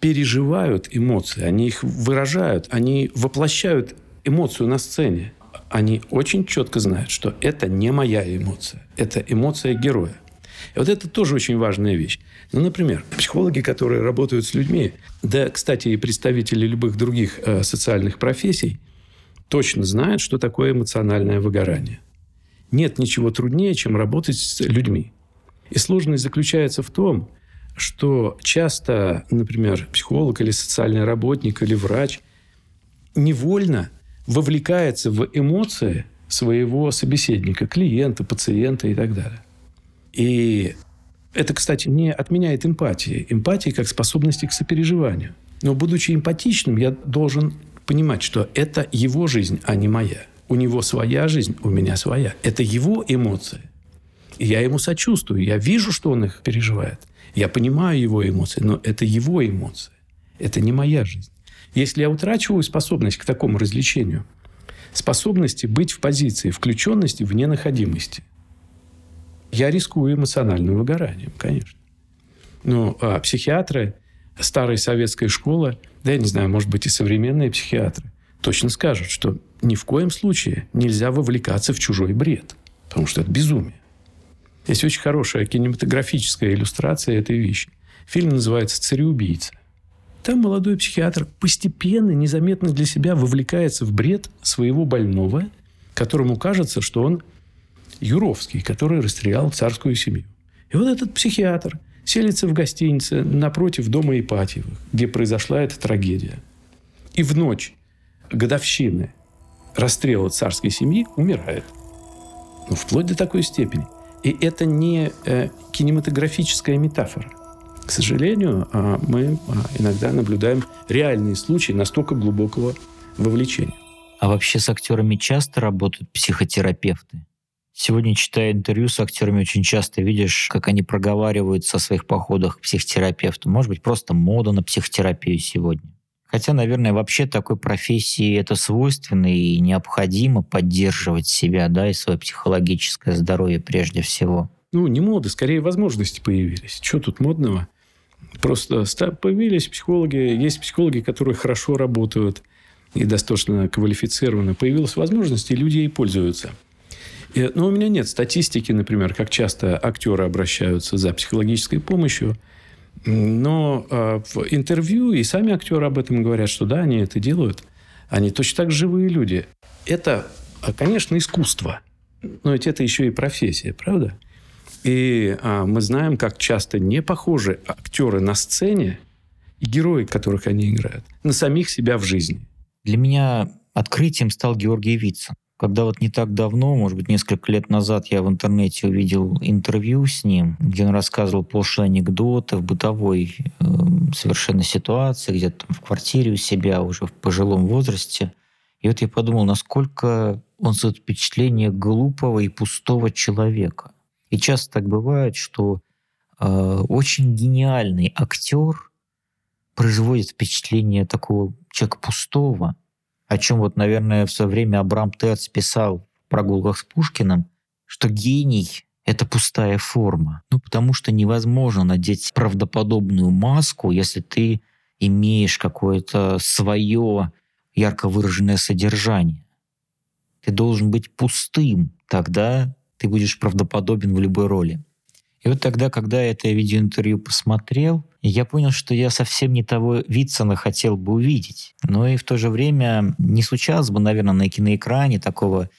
переживают 0.00 0.88
эмоции, 0.90 1.42
они 1.42 1.66
их 1.68 1.82
выражают, 1.82 2.66
они 2.70 3.10
воплощают 3.14 3.94
эмоцию 4.24 4.68
на 4.68 4.78
сцене. 4.78 5.32
Они 5.68 6.02
очень 6.10 6.44
четко 6.46 6.80
знают, 6.80 7.10
что 7.10 7.34
это 7.40 7.68
не 7.68 7.92
моя 7.92 8.24
эмоция, 8.36 8.86
это 8.96 9.20
эмоция 9.20 9.74
героя. 9.74 10.14
И 10.74 10.78
вот 10.78 10.88
это 10.88 11.08
тоже 11.08 11.34
очень 11.34 11.56
важная 11.56 11.94
вещь. 11.94 12.18
Ну, 12.52 12.60
например, 12.60 13.04
психологи, 13.16 13.60
которые 13.60 14.02
работают 14.02 14.44
с 14.46 14.54
людьми, 14.54 14.92
да, 15.22 15.48
кстати, 15.48 15.88
и 15.88 15.96
представители 15.96 16.66
любых 16.66 16.96
других 16.96 17.40
э, 17.44 17.62
социальных 17.62 18.18
профессий, 18.18 18.80
точно 19.48 19.84
знают, 19.84 20.20
что 20.20 20.38
такое 20.38 20.72
эмоциональное 20.72 21.40
выгорание. 21.40 22.00
Нет 22.70 22.98
ничего 22.98 23.30
труднее, 23.30 23.74
чем 23.74 23.96
работать 23.96 24.36
с 24.36 24.60
людьми. 24.60 25.12
И 25.70 25.78
сложность 25.78 26.22
заключается 26.22 26.82
в 26.82 26.90
том, 26.90 27.30
что 27.80 28.38
часто, 28.42 29.24
например, 29.30 29.88
психолог 29.92 30.40
или 30.40 30.50
социальный 30.50 31.04
работник 31.04 31.62
или 31.62 31.74
врач 31.74 32.20
невольно 33.14 33.90
вовлекается 34.26 35.10
в 35.10 35.28
эмоции 35.32 36.04
своего 36.28 36.90
собеседника, 36.90 37.66
клиента, 37.66 38.24
пациента 38.24 38.86
и 38.88 38.94
так 38.94 39.14
далее. 39.14 39.42
И 40.12 40.74
это, 41.34 41.54
кстати, 41.54 41.88
не 41.88 42.12
отменяет 42.12 42.66
эмпатии. 42.66 43.26
Эмпатии 43.28 43.70
как 43.70 43.88
способности 43.88 44.46
к 44.46 44.52
сопереживанию. 44.52 45.34
Но 45.62 45.74
будучи 45.74 46.12
эмпатичным, 46.12 46.76
я 46.76 46.90
должен 46.90 47.54
понимать, 47.86 48.22
что 48.22 48.48
это 48.54 48.86
его 48.92 49.26
жизнь, 49.26 49.60
а 49.64 49.74
не 49.74 49.88
моя. 49.88 50.22
У 50.48 50.54
него 50.54 50.82
своя 50.82 51.28
жизнь, 51.28 51.56
у 51.62 51.70
меня 51.70 51.96
своя. 51.96 52.34
Это 52.42 52.62
его 52.62 53.04
эмоции. 53.06 53.60
И 54.38 54.46
я 54.46 54.60
ему 54.60 54.78
сочувствую. 54.78 55.42
Я 55.44 55.58
вижу, 55.58 55.92
что 55.92 56.10
он 56.10 56.24
их 56.24 56.40
переживает. 56.42 57.00
Я 57.34 57.48
понимаю 57.48 58.00
его 58.00 58.26
эмоции, 58.26 58.62
но 58.62 58.80
это 58.82 59.04
его 59.04 59.46
эмоции. 59.46 59.92
Это 60.38 60.60
не 60.60 60.72
моя 60.72 61.04
жизнь. 61.04 61.30
Если 61.74 62.02
я 62.02 62.10
утрачиваю 62.10 62.62
способность 62.62 63.18
к 63.18 63.24
такому 63.24 63.58
развлечению, 63.58 64.24
способности 64.92 65.66
быть 65.66 65.92
в 65.92 66.00
позиции 66.00 66.50
включенности 66.50 67.22
в 67.22 67.32
ненаходимости, 67.32 68.24
я 69.52 69.70
рискую 69.70 70.14
эмоциональным 70.14 70.76
выгоранием, 70.76 71.32
конечно. 71.36 71.78
Но 72.62 72.96
а, 73.00 73.18
психиатры 73.20 73.94
старой 74.38 74.78
советской 74.78 75.28
школы, 75.28 75.78
да 76.02 76.12
я 76.12 76.18
не 76.18 76.26
знаю, 76.26 76.48
может 76.48 76.68
быть 76.68 76.86
и 76.86 76.88
современные 76.88 77.50
психиатры, 77.50 78.10
точно 78.40 78.68
скажут, 78.68 79.10
что 79.10 79.38
ни 79.62 79.74
в 79.74 79.84
коем 79.84 80.10
случае 80.10 80.68
нельзя 80.72 81.10
вовлекаться 81.10 81.72
в 81.72 81.78
чужой 81.78 82.12
бред, 82.12 82.56
потому 82.88 83.06
что 83.06 83.20
это 83.20 83.30
безумие. 83.30 83.79
Есть 84.70 84.84
очень 84.84 85.00
хорошая 85.00 85.46
кинематографическая 85.46 86.52
иллюстрация 86.52 87.18
этой 87.18 87.36
вещи. 87.36 87.70
Фильм 88.06 88.28
называется 88.28 88.80
«Цареубийца». 88.80 89.52
Там 90.22 90.38
молодой 90.42 90.76
психиатр 90.76 91.26
постепенно, 91.40 92.12
незаметно 92.12 92.70
для 92.70 92.86
себя 92.86 93.16
вовлекается 93.16 93.84
в 93.84 93.92
бред 93.92 94.30
своего 94.42 94.84
больного, 94.84 95.46
которому 95.92 96.36
кажется, 96.36 96.80
что 96.82 97.02
он 97.02 97.20
Юровский, 97.98 98.60
который 98.60 99.00
расстрелял 99.00 99.50
царскую 99.50 99.96
семью. 99.96 100.22
И 100.72 100.76
вот 100.76 100.86
этот 100.86 101.14
психиатр 101.14 101.80
селится 102.04 102.46
в 102.46 102.52
гостинице 102.52 103.24
напротив 103.24 103.88
дома 103.88 104.20
Ипатьевых, 104.20 104.78
где 104.92 105.08
произошла 105.08 105.60
эта 105.62 105.80
трагедия. 105.80 106.38
И 107.14 107.24
в 107.24 107.36
ночь 107.36 107.74
годовщины 108.30 109.12
расстрела 109.74 110.28
царской 110.28 110.70
семьи 110.70 111.08
умирает. 111.16 111.64
Ну, 112.68 112.76
вплоть 112.76 113.06
до 113.06 113.16
такой 113.16 113.42
степени– 113.42 113.84
и 114.22 114.36
это 114.40 114.64
не 114.66 115.12
э, 115.24 115.48
кинематографическая 115.72 116.76
метафора. 116.76 117.30
К 117.84 117.90
сожалению, 117.90 118.68
э, 118.72 118.98
мы 119.06 119.22
э, 119.22 119.36
иногда 119.78 120.12
наблюдаем 120.12 120.64
реальные 120.88 121.36
случаи 121.36 121.72
настолько 121.72 122.14
глубокого 122.14 122.74
вовлечения. 123.16 123.74
А 124.20 124.28
вообще 124.28 124.58
с 124.58 124.68
актерами 124.68 125.16
часто 125.16 125.60
работают 125.60 126.12
психотерапевты? 126.12 127.24
Сегодня, 127.72 128.14
читая 128.14 128.52
интервью 128.52 128.88
с 128.88 129.00
актерами, 129.00 129.40
очень 129.40 129.62
часто 129.62 130.02
видишь, 130.02 130.48
как 130.50 130.68
они 130.68 130.82
проговариваются 130.82 131.78
о 131.78 131.80
своих 131.80 132.06
походах 132.06 132.58
к 132.58 132.60
психотерапевту. 132.60 133.48
Может 133.48 133.70
быть, 133.70 133.82
просто 133.82 134.12
мода 134.12 134.52
на 134.52 134.62
психотерапию 134.62 135.38
сегодня. 135.38 135.90
Хотя, 136.30 136.52
наверное, 136.52 136.92
вообще 136.92 137.26
такой 137.26 137.56
профессии 137.56 138.36
это 138.36 138.54
свойственно 138.54 139.34
и 139.34 139.58
необходимо 139.58 140.42
поддерживать 140.42 141.26
себя, 141.26 141.68
да, 141.68 141.90
и 141.90 141.92
свое 141.92 142.18
психологическое 142.18 143.16
здоровье 143.16 143.58
прежде 143.58 144.00
всего. 144.02 144.48
Ну, 144.72 144.86
не 144.86 145.00
моды, 145.00 145.28
скорее 145.28 145.60
возможности 145.60 146.20
появились. 146.20 146.78
Что 146.80 147.00
тут 147.00 147.18
модного? 147.18 147.66
Просто 148.40 148.84
появились 149.20 149.66
психологи, 149.66 150.16
есть 150.16 150.60
психологи, 150.60 151.00
которые 151.00 151.34
хорошо 151.34 151.76
работают 151.76 152.44
и 152.94 153.04
достаточно 153.04 153.68
квалифицированы. 153.68 154.54
Появилась 154.54 154.94
возможность, 154.94 155.50
и 155.50 155.56
люди 155.56 155.78
ей 155.78 155.88
пользуются. 155.88 156.52
И, 157.34 157.50
но 157.56 157.66
у 157.66 157.70
меня 157.72 157.88
нет 157.88 158.08
статистики, 158.08 158.70
например, 158.70 159.14
как 159.14 159.30
часто 159.30 159.76
актеры 159.82 160.24
обращаются 160.24 160.96
за 160.96 161.12
психологической 161.12 161.80
помощью– 161.80 162.36
но 163.04 163.86
э, 163.88 164.20
в 164.34 164.46
интервью 164.50 165.12
и 165.12 165.22
сами 165.22 165.52
актеры 165.52 165.86
об 165.86 165.98
этом 165.98 166.22
говорят, 166.22 166.48
что 166.48 166.66
да, 166.66 166.80
они 166.80 166.98
это 166.98 167.18
делают. 167.18 167.64
Они 168.08 168.30
точно 168.30 168.64
так 168.64 168.70
живые 168.70 169.08
люди. 169.08 169.46
Это, 169.86 170.26
а, 170.60 170.72
конечно, 170.72 171.16
искусство. 171.16 171.80
Но 172.22 172.52
ведь 172.52 172.66
это 172.66 172.82
еще 172.82 173.06
и 173.06 173.10
профессия, 173.10 173.72
правда? 173.72 174.18
И 174.84 175.36
а, 175.42 175.64
мы 175.64 175.80
знаем, 175.80 176.16
как 176.16 176.36
часто 176.38 176.78
не 176.78 177.02
похожи 177.02 177.60
актеры 177.66 178.20
на 178.20 178.34
сцене 178.34 178.98
и 179.60 179.66
герои, 179.66 180.04
которых 180.04 180.46
они 180.46 180.70
играют, 180.70 181.04
на 181.22 181.32
самих 181.32 181.70
себя 181.70 181.96
в 181.98 182.04
жизни. 182.04 182.40
Для 182.84 182.96
меня 182.96 183.50
открытием 183.74 184.30
стал 184.30 184.56
Георгий 184.56 184.96
Вицин 184.96 185.34
когда 185.60 185.84
вот 185.84 186.00
не 186.00 186.08
так 186.08 186.32
давно, 186.32 186.74
может 186.74 186.96
быть, 186.96 187.08
несколько 187.08 187.52
лет 187.52 187.68
назад 187.68 188.06
я 188.06 188.22
в 188.22 188.28
интернете 188.30 188.86
увидел 188.86 189.36
интервью 189.42 190.06
с 190.06 190.24
ним, 190.24 190.56
где 190.58 190.86
он 190.86 190.94
рассказывал 190.94 191.44
пошлые 191.44 191.84
анекдоты 191.84 192.56
в 192.56 192.62
бытовой 192.62 193.36
э, 193.38 193.64
совершенно 194.14 194.62
ситуации, 194.62 195.36
где-то 195.36 195.66
в 195.68 195.82
квартире 195.82 196.32
у 196.32 196.36
себя 196.36 196.80
уже 196.80 197.04
в 197.04 197.12
пожилом 197.12 197.66
возрасте. 197.66 198.32
И 198.80 198.88
вот 198.88 199.02
я 199.02 199.08
подумал, 199.08 199.44
насколько 199.44 200.42
он 200.56 200.72
создает 200.72 200.96
впечатление 200.96 201.70
глупого 201.70 202.38
и 202.38 202.48
пустого 202.48 203.10
человека. 203.10 203.92
И 204.30 204.38
часто 204.38 204.72
так 204.72 204.88
бывает, 204.88 205.36
что 205.36 205.82
э, 206.38 206.84
очень 206.88 207.34
гениальный 207.34 208.14
актер 208.16 208.90
производит 209.74 210.30
впечатление 210.30 211.04
такого 211.04 211.52
человека 211.70 211.98
пустого, 211.98 212.76
о 213.30 213.38
чем 213.38 213.58
вот, 213.58 213.76
наверное, 213.76 214.26
в 214.26 214.32
свое 214.32 214.50
время 214.50 214.80
Абрам 214.80 215.12
Терц 215.12 215.46
писал 215.46 216.08
в 216.26 216.30
прогулках 216.30 216.78
с 216.78 216.82
Пушкиным, 216.82 217.46
что 217.86 218.08
гений— 218.08 218.84
это 219.04 219.24
пустая 219.24 219.78
форма. 219.78 220.42
Ну, 220.50 220.58
потому 220.58 220.92
что 220.92 221.12
невозможно 221.12 221.84
надеть 221.84 222.32
правдоподобную 222.34 223.30
маску, 223.30 223.92
если 223.92 224.20
ты 224.20 224.60
имеешь 224.98 225.58
какое-то 225.58 226.38
свое 226.40 227.30
ярко 227.72 228.08
выраженное 228.08 228.56
содержание. 228.56 229.46
Ты 230.44 230.50
должен 230.50 230.90
быть 230.90 231.14
пустым, 231.14 231.92
тогда 232.08 232.74
ты 232.96 233.08
будешь 233.08 233.38
правдоподобен 233.38 234.12
в 234.12 234.18
любой 234.18 234.48
роли. 234.48 234.82
И 235.42 235.48
вот 235.48 235.60
тогда, 235.60 235.88
когда 235.88 236.20
я 236.20 236.32
это 236.32 236.48
видеоинтервью 236.48 237.20
посмотрел, 237.20 238.04
я 238.28 238.44
понял, 238.44 238.70
что 238.70 238.94
я 238.94 239.10
совсем 239.10 239.52
не 239.52 239.62
того 239.62 240.02
Вицина 240.06 240.56
хотел 240.56 240.96
бы 240.96 241.12
увидеть. 241.14 241.74
Но 241.82 242.06
и 242.06 242.16
в 242.16 242.24
то 242.24 242.36
же 242.36 242.50
время 242.50 243.14
не 243.18 243.42
случалось 243.42 243.90
бы, 243.90 244.00
наверное, 244.00 244.34
на 244.34 244.48
киноэкране 244.48 245.18
такого 245.18 245.70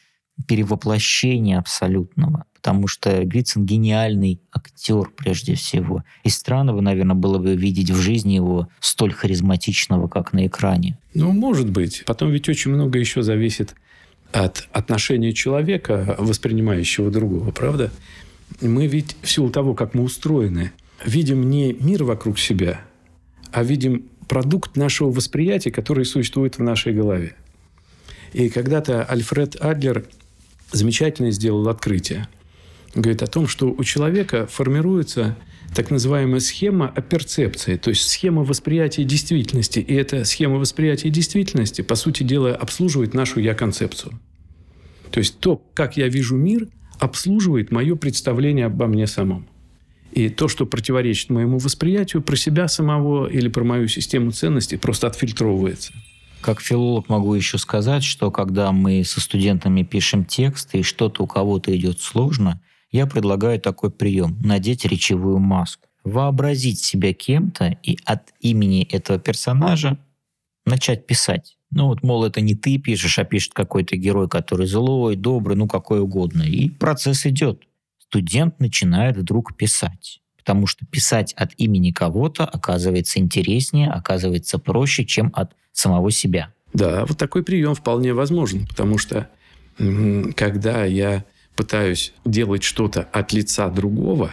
перевоплощения 0.48 1.60
абсолютного. 1.60 2.46
Потому 2.56 2.88
что 2.88 3.22
Вицин 3.22 3.66
гениальный 3.66 4.40
актер 4.52 5.10
прежде 5.16 5.56
всего. 5.56 6.04
И 6.24 6.30
странно 6.30 6.74
бы, 6.74 6.82
наверное, 6.82 7.16
было 7.16 7.38
бы 7.38 7.56
видеть 7.56 7.90
в 7.90 7.98
жизни 7.98 8.34
его 8.34 8.68
столь 8.80 9.14
харизматичного, 9.14 10.08
как 10.08 10.34
на 10.34 10.46
экране. 10.46 10.98
Ну, 11.14 11.32
может 11.32 11.70
быть. 11.70 12.04
Потом 12.06 12.32
ведь 12.32 12.50
очень 12.50 12.72
много 12.72 13.00
еще 13.00 13.24
зависит 13.24 13.76
от 14.32 14.68
отношения 14.72 15.34
человека, 15.34 16.16
воспринимающего 16.18 17.12
другого, 17.12 17.52
правда? 17.52 17.92
Мы 18.62 18.88
ведь 18.88 19.16
в 19.22 19.30
силу 19.30 19.50
того, 19.50 19.74
как 19.74 19.94
мы 19.94 20.04
устроены, 20.04 20.72
видим 21.06 21.50
не 21.50 21.74
мир 21.74 22.04
вокруг 22.04 22.40
себя, 22.40 22.82
а 23.52 23.64
видим 23.64 24.10
продукт 24.28 24.78
нашего 24.78 25.12
восприятия, 25.12 25.72
который 25.72 26.06
существует 26.06 26.58
в 26.58 26.64
нашей 26.64 26.94
голове. 26.94 27.36
И 28.34 28.50
когда-то 28.50 29.04
Альфред 29.04 29.56
Адлер 29.60 30.06
замечательно 30.72 31.32
сделал 31.32 31.68
открытие. 31.68 32.28
Говорит 32.96 33.24
о 33.24 33.28
том, 33.28 33.48
что 33.48 33.68
у 33.72 33.84
человека 33.84 34.48
формируется 34.48 35.38
так 35.76 35.90
называемая 35.90 36.42
схема 36.42 36.92
о 36.94 37.02
перцепции, 37.02 37.78
то 37.78 37.90
есть 37.90 38.10
схема 38.10 38.44
восприятия 38.44 39.04
действительности. 39.06 39.80
И 39.80 39.94
эта 39.94 40.26
схема 40.26 40.58
восприятия 40.58 41.10
действительности, 41.10 41.82
по 41.82 41.96
сути 41.96 42.24
дела, 42.24 42.54
обслуживает 42.54 43.14
нашу 43.14 43.40
«я-концепцию». 43.40 44.20
То 45.12 45.20
есть 45.20 45.40
то, 45.40 45.58
как 45.74 45.98
я 45.98 46.08
вижу 46.08 46.36
мир, 46.36 46.68
обслуживает 47.00 47.72
мое 47.72 47.96
представление 47.96 48.66
обо 48.66 48.88
мне 48.88 49.08
самом. 49.08 49.48
И 50.12 50.30
то, 50.30 50.48
что 50.48 50.66
противоречит 50.66 51.30
моему 51.30 51.58
восприятию 51.58 52.22
про 52.22 52.36
себя 52.36 52.68
самого 52.68 53.28
или 53.28 53.48
про 53.48 53.64
мою 53.64 53.88
систему 53.88 54.32
ценностей, 54.32 54.78
просто 54.78 55.08
отфильтровывается. 55.08 55.94
Как 56.42 56.60
филолог 56.60 57.08
могу 57.08 57.34
еще 57.34 57.58
сказать, 57.58 58.04
что 58.04 58.32
когда 58.32 58.72
мы 58.72 59.04
со 59.04 59.22
студентами 59.22 59.84
пишем 59.84 60.26
тексты 60.26 60.80
и 60.80 60.84
что-то 60.84 61.24
у 61.24 61.28
кого-то 61.28 61.76
идет 61.76 62.02
сложно, 62.02 62.60
я 62.92 63.06
предлагаю 63.08 63.60
такой 63.60 63.92
прием– 63.92 64.38
надеть 64.44 64.84
речевую 64.86 65.38
маску. 65.38 65.88
Вообразить 66.04 66.80
себя 66.80 67.14
кем-то 67.14 67.78
и 67.84 67.98
от 68.06 68.34
имени 68.40 68.84
этого 68.92 69.20
персонажа 69.20 70.00
начать 70.66 71.06
писать. 71.06 71.58
Ну 71.70 71.86
вот, 71.88 72.04
мол, 72.04 72.26
это 72.26 72.42
не 72.42 72.56
ты 72.56 72.80
пишешь, 72.80 73.20
а 73.20 73.24
пишет 73.24 73.54
какой-то 73.54 73.96
герой, 73.96 74.28
который 74.28 74.66
злой, 74.66 75.16
добрый, 75.16 75.56
ну 75.56 75.68
какой 75.68 76.02
угодно. 76.02 76.42
И 76.42 76.70
процесс 76.70 77.26
идет. 77.26 77.62
Студент 78.12 78.60
начинает 78.60 79.16
вдруг 79.16 79.56
писать. 79.56 80.20
Потому 80.36 80.68
что 80.68 80.86
писать 80.86 81.32
от 81.34 81.54
имени 81.56 81.92
кого-то 81.92 82.44
оказывается 82.44 83.20
интереснее, 83.20 83.90
оказывается 83.90 84.60
проще, 84.60 85.06
чем 85.06 85.32
от 85.34 85.54
самого 85.72 86.12
себя. 86.12 86.54
Да, 86.74 87.06
вот 87.06 87.18
такой 87.18 87.42
прием 87.42 87.74
вполне 87.74 88.14
возможен, 88.14 88.68
потому 88.68 88.98
что 88.98 89.30
когда 90.36 90.84
я 90.84 91.24
пытаюсь 91.56 92.12
делать 92.26 92.64
что-то 92.64 93.08
от 93.14 93.32
лица 93.32 93.70
другого, 93.70 94.32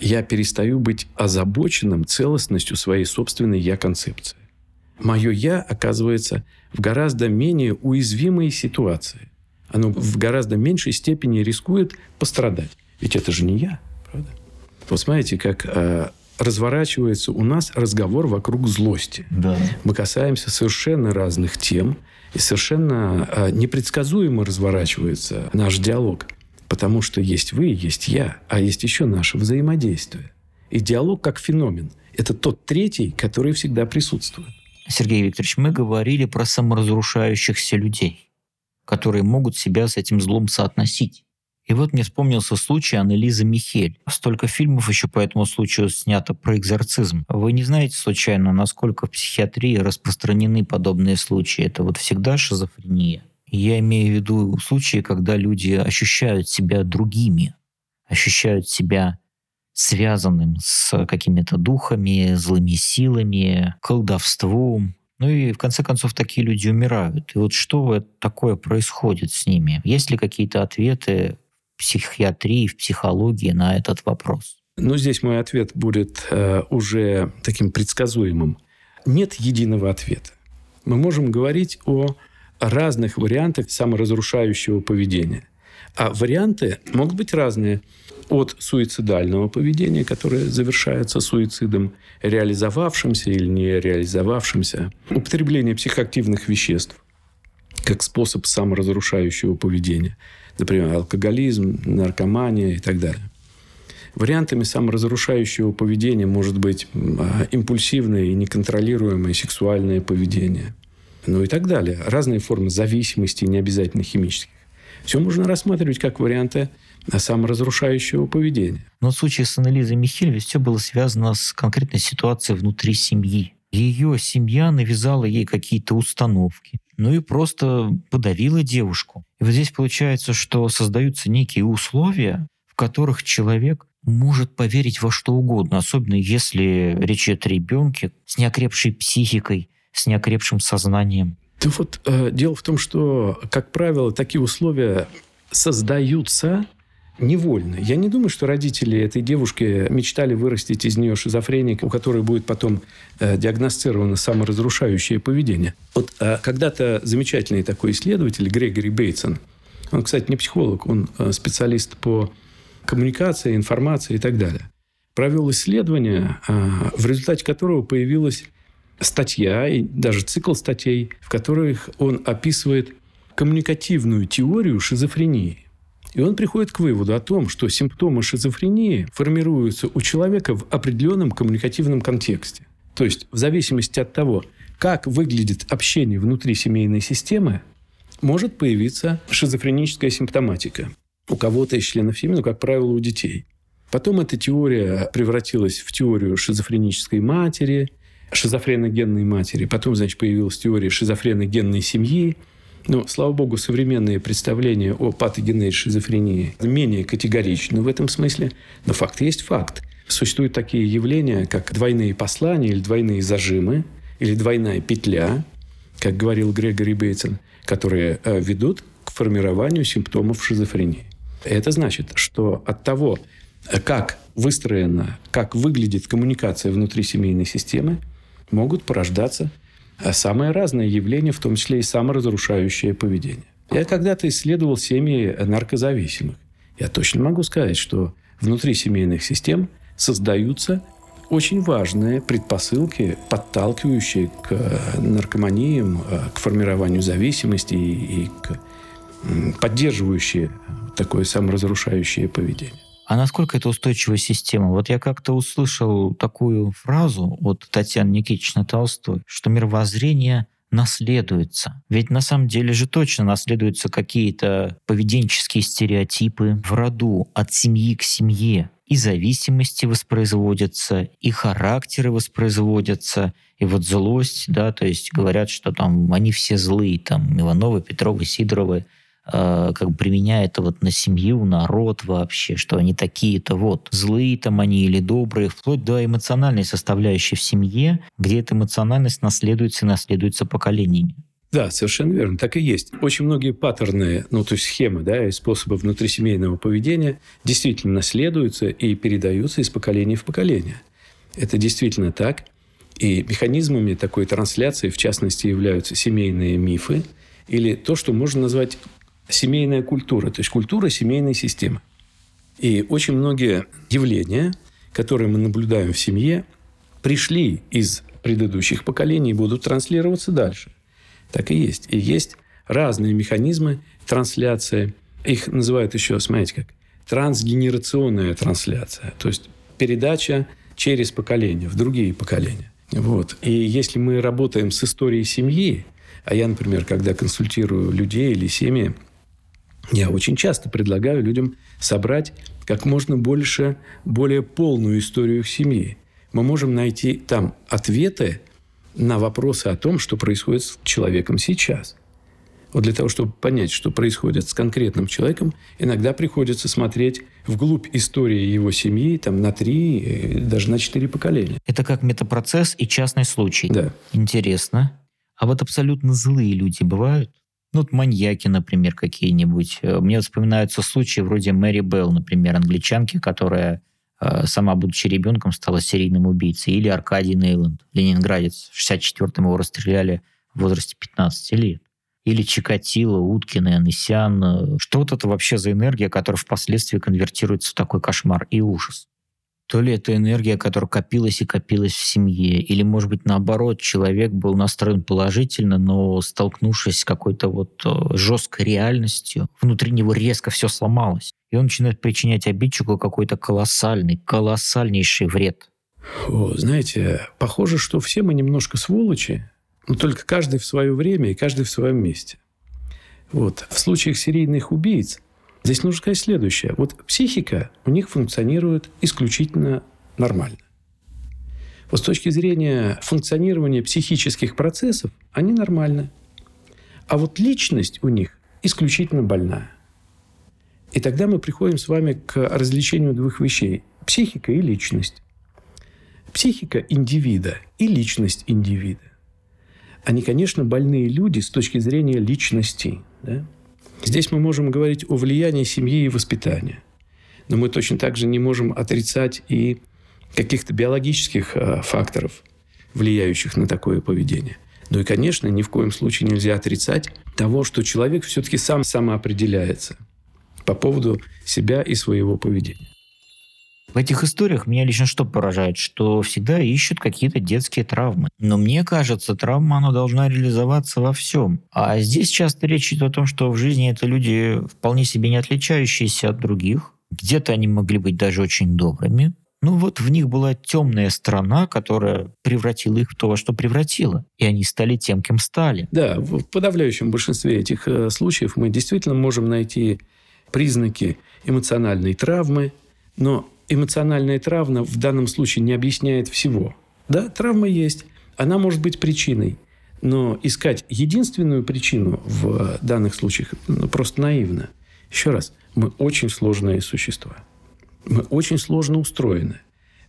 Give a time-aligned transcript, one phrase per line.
[0.00, 4.36] я перестаю быть озабоченным целостностью своей собственной я-концепции
[4.98, 9.28] мое «я» оказывается в гораздо менее уязвимой ситуации.
[9.68, 12.70] Оно в гораздо меньшей степени рискует пострадать.
[13.00, 13.80] Ведь это же не я,
[14.10, 14.28] правда?
[14.88, 19.26] Вот смотрите, как э, разворачивается у нас разговор вокруг злости.
[19.30, 19.56] Да.
[19.84, 21.96] Мы касаемся совершенно разных тем,
[22.34, 26.26] и совершенно э, непредсказуемо разворачивается наш диалог.
[26.68, 30.32] Потому что есть вы, есть я, а есть еще наше взаимодействие.
[30.70, 34.48] И диалог как феномен– это тот третий, который всегда присутствует.
[34.88, 38.30] Сергей Викторович, мы говорили про саморазрушающихся людей,
[38.84, 41.24] которые могут себя с этим злом соотносить.
[41.66, 43.98] И вот мне вспомнился случай Аннелизы Михель.
[44.08, 47.24] Столько фильмов еще по этому случаю снято про экзорцизм.
[47.28, 51.64] Вы не знаете случайно, насколько в психиатрии распространены подобные случаи?
[51.64, 53.24] Это вот всегда шизофрения.
[53.46, 57.54] Я имею в виду случаи, когда люди ощущают себя другими,
[58.06, 59.18] ощущают себя
[59.72, 64.94] связанным с какими-то духами, злыми силами, колдовством.
[65.18, 67.32] Ну и в конце концов такие люди умирают.
[67.34, 69.80] И вот что такое происходит с ними?
[69.84, 71.38] Есть ли какие-то ответы
[71.76, 74.56] психиатрии, в психологии на этот вопрос?
[74.76, 78.58] Ну, здесь мой ответ будет э, уже таким предсказуемым.
[79.06, 80.30] Нет единого ответа.
[80.84, 82.16] Мы можем говорить о
[82.60, 85.46] разных вариантах саморазрушающего поведения.
[85.96, 87.82] А варианты могут быть разные
[88.28, 96.96] от суицидального поведения, которое завершается суицидом, реализовавшимся или не реализовавшимся, употребление психоактивных веществ
[97.84, 100.16] как способ саморазрушающего поведения.
[100.58, 103.22] Например, алкоголизм, наркомания и так далее.
[104.14, 110.74] Вариантами саморазрушающего поведения может быть а, импульсивное и неконтролируемое сексуальное поведение.
[111.26, 111.98] Ну и так далее.
[112.06, 114.50] Разные формы зависимости, не обязательно химических.
[115.04, 116.70] Все можно рассматривать как варианты
[117.14, 118.84] саморазрушающего поведения.
[119.00, 123.52] Но в случае с Анализой Михель все было связано с конкретной ситуацией внутри семьи.
[123.70, 129.24] Ее семья навязала ей какие-то установки, ну и просто подавила девушку.
[129.44, 135.76] Вот здесь получается, что создаются некие условия, в которых человек может поверить во что угодно,
[135.76, 141.36] особенно если речь идет о ребенке с неокрепшей психикой, с неокрепшим сознанием.
[141.60, 145.08] Да вот э, дело в том, что, как правило, такие условия
[145.50, 146.64] создаются
[147.18, 147.76] невольно.
[147.76, 152.46] Я не думаю, что родители этой девушки мечтали вырастить из нее шизофреника, у которой будет
[152.46, 152.82] потом
[153.20, 155.74] э, диагностировано саморазрушающее поведение.
[155.94, 159.38] Вот э, когда-то замечательный такой исследователь Грегори Бейтсон,
[159.92, 162.32] он, кстати, не психолог, он э, специалист по
[162.84, 164.70] коммуникации, информации и так далее,
[165.14, 166.52] провел исследование, э,
[166.96, 168.44] в результате которого появилась
[169.00, 172.94] статья и даже цикл статей, в которых он описывает
[173.34, 175.63] коммуникативную теорию шизофрении.
[176.14, 181.30] И он приходит к выводу о том, что симптомы шизофрении формируются у человека в определенном
[181.30, 182.66] коммуникативном контексте.
[182.94, 184.44] То есть в зависимости от того,
[184.78, 187.62] как выглядит общение внутри семейной системы,
[188.22, 190.90] может появиться шизофреническая симптоматика.
[191.28, 193.46] у кого-то из членов семьи, но, как правило, у детей.
[193.90, 197.88] Потом эта теория превратилась в теорию шизофренической матери,
[198.30, 199.64] шизофреногенной матери.
[199.64, 202.36] Потом, значит, появилась теория шизофреногенной семьи.
[202.86, 208.52] Но, слава богу, современные представления о патогенной шизофрении менее категоричны в этом смысле.
[208.84, 209.82] Но факт есть факт.
[210.06, 213.84] Существуют такие явления, как двойные послания или двойные зажимы,
[214.18, 215.44] или двойная петля,
[215.98, 221.04] как говорил Грегори Бейтсон, которые э, ведут к формированию симптомов шизофрении.
[221.44, 223.18] Это значит, что от того,
[223.84, 227.98] как выстроена, как выглядит коммуникация внутри семейной системы,
[228.50, 229.63] могут порождаться э,
[230.12, 233.44] самые разные явления, в том числе и саморазрушающее поведение.
[233.70, 236.36] Я когда-то исследовал семьи наркозависимых.
[236.78, 240.82] Я точно могу сказать, что внутри семейных систем создаются
[241.30, 248.60] очень важные предпосылки, подталкивающие к э, наркоманиям, э, к формированию зависимости и к
[249.60, 250.50] поддерживающие
[250.96, 252.83] такое саморазрушающее поведение.
[253.06, 254.68] А насколько это устойчивая система?
[254.68, 261.82] Вот я как-то услышал такую фразу от Татьяны Никитичны Толстой, что мировоззрение наследуется.
[261.88, 268.02] Ведь на самом деле же точно наследуются какие-то поведенческие стереотипы в роду от семьи к
[268.02, 268.70] семье.
[268.86, 276.12] И зависимости воспроизводятся, и характеры воспроизводятся, и вот злость, да, то есть говорят, что там
[276.12, 278.84] они все злые, там Ивановы, Петровы, Сидоровы,
[279.26, 284.36] э, как бы применяя это вот на семью, народ вообще, что они такие-то вот злые
[284.38, 289.88] там они или добрые, вплоть до эмоциональной составляющей в семье, где эта эмоциональность наследуется и
[289.88, 291.14] наследуется поколениями.
[291.54, 292.92] Да, совершенно верно, так и есть.
[293.00, 298.96] Очень многие паттерны, ну, то есть схемы, да, и способы внутрисемейного поведения действительно наследуются и
[298.96, 300.82] передаются из поколения в поколение.
[301.36, 302.42] Это действительно так.
[302.98, 307.04] И механизмами такой трансляции, в частности, являются семейные мифы
[307.46, 308.76] или то, что можно назвать
[309.28, 311.80] семейная культура, то есть культура семейной системы.
[312.58, 314.52] И очень многие явления,
[314.92, 316.44] которые мы наблюдаем в семье,
[317.02, 320.72] пришли из предыдущих поколений и будут транслироваться дальше.
[321.32, 321.88] Так и есть.
[321.90, 324.94] И есть разные механизмы трансляции.
[325.24, 326.66] Их называют еще, смотрите как,
[327.08, 329.12] трансгенерационная трансляция.
[329.18, 330.46] То есть передача
[330.76, 332.72] через поколение, в другие поколения.
[332.92, 333.36] Вот.
[333.42, 335.84] И если мы работаем с историей семьи,
[336.24, 338.94] а я, например, когда консультирую людей или семьи,
[339.92, 342.32] я очень часто предлагаю людям собрать
[342.64, 345.98] как можно больше, более полную историю их семьи.
[346.32, 348.40] Мы можем найти там ответы
[348.94, 351.96] на вопросы о том, что происходит с человеком сейчас.
[352.72, 358.40] Вот для того, чтобы понять, что происходит с конкретным человеком, иногда приходится смотреть вглубь истории
[358.40, 361.58] его семьи там, на три, э, даже на четыре поколения.
[361.66, 363.68] Это как метапроцесс и частный случай.
[363.68, 363.92] Да.
[364.12, 365.00] Интересно.
[365.36, 367.30] А вот абсолютно злые люди бывают?
[367.74, 369.80] Ну, вот маньяки, например, какие-нибудь.
[369.82, 373.82] Э, мне вспоминаются случаи вроде Мэри Белл, например, англичанки, которая
[374.20, 376.74] э, сама, будучи ребенком, стала серийным убийцей.
[376.74, 378.70] Или Аркадий Нейланд, ленинградец.
[378.72, 380.22] В 64-м его расстреляли
[380.54, 381.82] в возрасте 15 лет.
[382.24, 384.78] Или Чикатило, Уткин Анисян.
[384.78, 389.08] Что вот это вообще за энергия, которая впоследствии конвертируется в такой кошмар и ужас?
[389.66, 394.30] То ли это энергия, которая копилась и копилась в семье, или, может быть, наоборот, человек
[394.30, 400.68] был настроен положительно, но столкнувшись с какой-то вот э, жесткой реальностью, внутри него резко все
[400.68, 401.32] сломалось.
[401.50, 405.70] И он начинает причинять обидчику какой-то колоссальный, колоссальнейший вред.
[406.28, 409.48] О, знаете, похоже, что все мы немножко сволочи,
[409.88, 412.38] но только каждый в свое время и каждый в своем месте.
[413.32, 413.66] Вот.
[413.70, 415.20] В случаях серийных убийц
[415.64, 416.74] Здесь нужно сказать следующее.
[416.76, 419.82] Вот психика у них функционирует исключительно
[420.18, 420.58] нормально.
[421.90, 426.10] Вот с точки зрения функционирования психических процессов, они нормальны.
[427.08, 429.70] А вот личность у них исключительно больная.
[430.92, 433.84] И тогда мы приходим с вами к развлечению двух вещей.
[434.06, 435.22] Психика и личность.
[436.32, 439.00] Психика индивида и личность индивида.
[440.04, 443.00] Они, конечно, больные люди с точки зрения личности.
[443.22, 443.46] Да?
[444.04, 446.82] Здесь мы можем говорить о влиянии семьи и воспитания.
[447.48, 449.78] Но мы точно так же не можем отрицать и
[450.34, 452.42] каких-то биологических э, факторов,
[452.94, 454.56] влияющих на такое поведение.
[454.90, 459.96] Ну и, конечно, ни в коем случае нельзя отрицать того, что человек все-таки сам самоопределяется
[460.64, 462.88] по поводу себя и своего поведения.
[463.94, 468.28] В этих историях меня лично что поражает, что всегда ищут какие-то детские травмы.
[468.40, 471.60] Но мне кажется, травма, она должна реализоваться во всем.
[471.70, 475.36] А здесь часто речь идет о том, что в жизни это люди вполне себе не
[475.36, 476.92] отличающиеся от других.
[477.12, 479.32] Где-то они могли быть даже очень добрыми.
[479.62, 484.24] Ну вот в них была темная сторона, которая превратила их в то, во что превратила.
[484.38, 485.88] И они стали тем, кем стали.
[485.92, 490.00] Да, в подавляющем большинстве этих э, случаев мы действительно можем найти
[490.50, 492.72] признаки эмоциональной травмы,
[493.16, 496.74] но эмоциональная травма в данном случае не объясняет всего.
[497.08, 498.04] Да, травма есть,
[498.36, 499.58] она может быть причиной,
[500.02, 504.70] но искать единственную причину в данных случаях ну, просто наивно.
[505.10, 507.36] Еще раз, мы очень сложные существа.
[508.04, 509.60] Мы очень сложно устроены.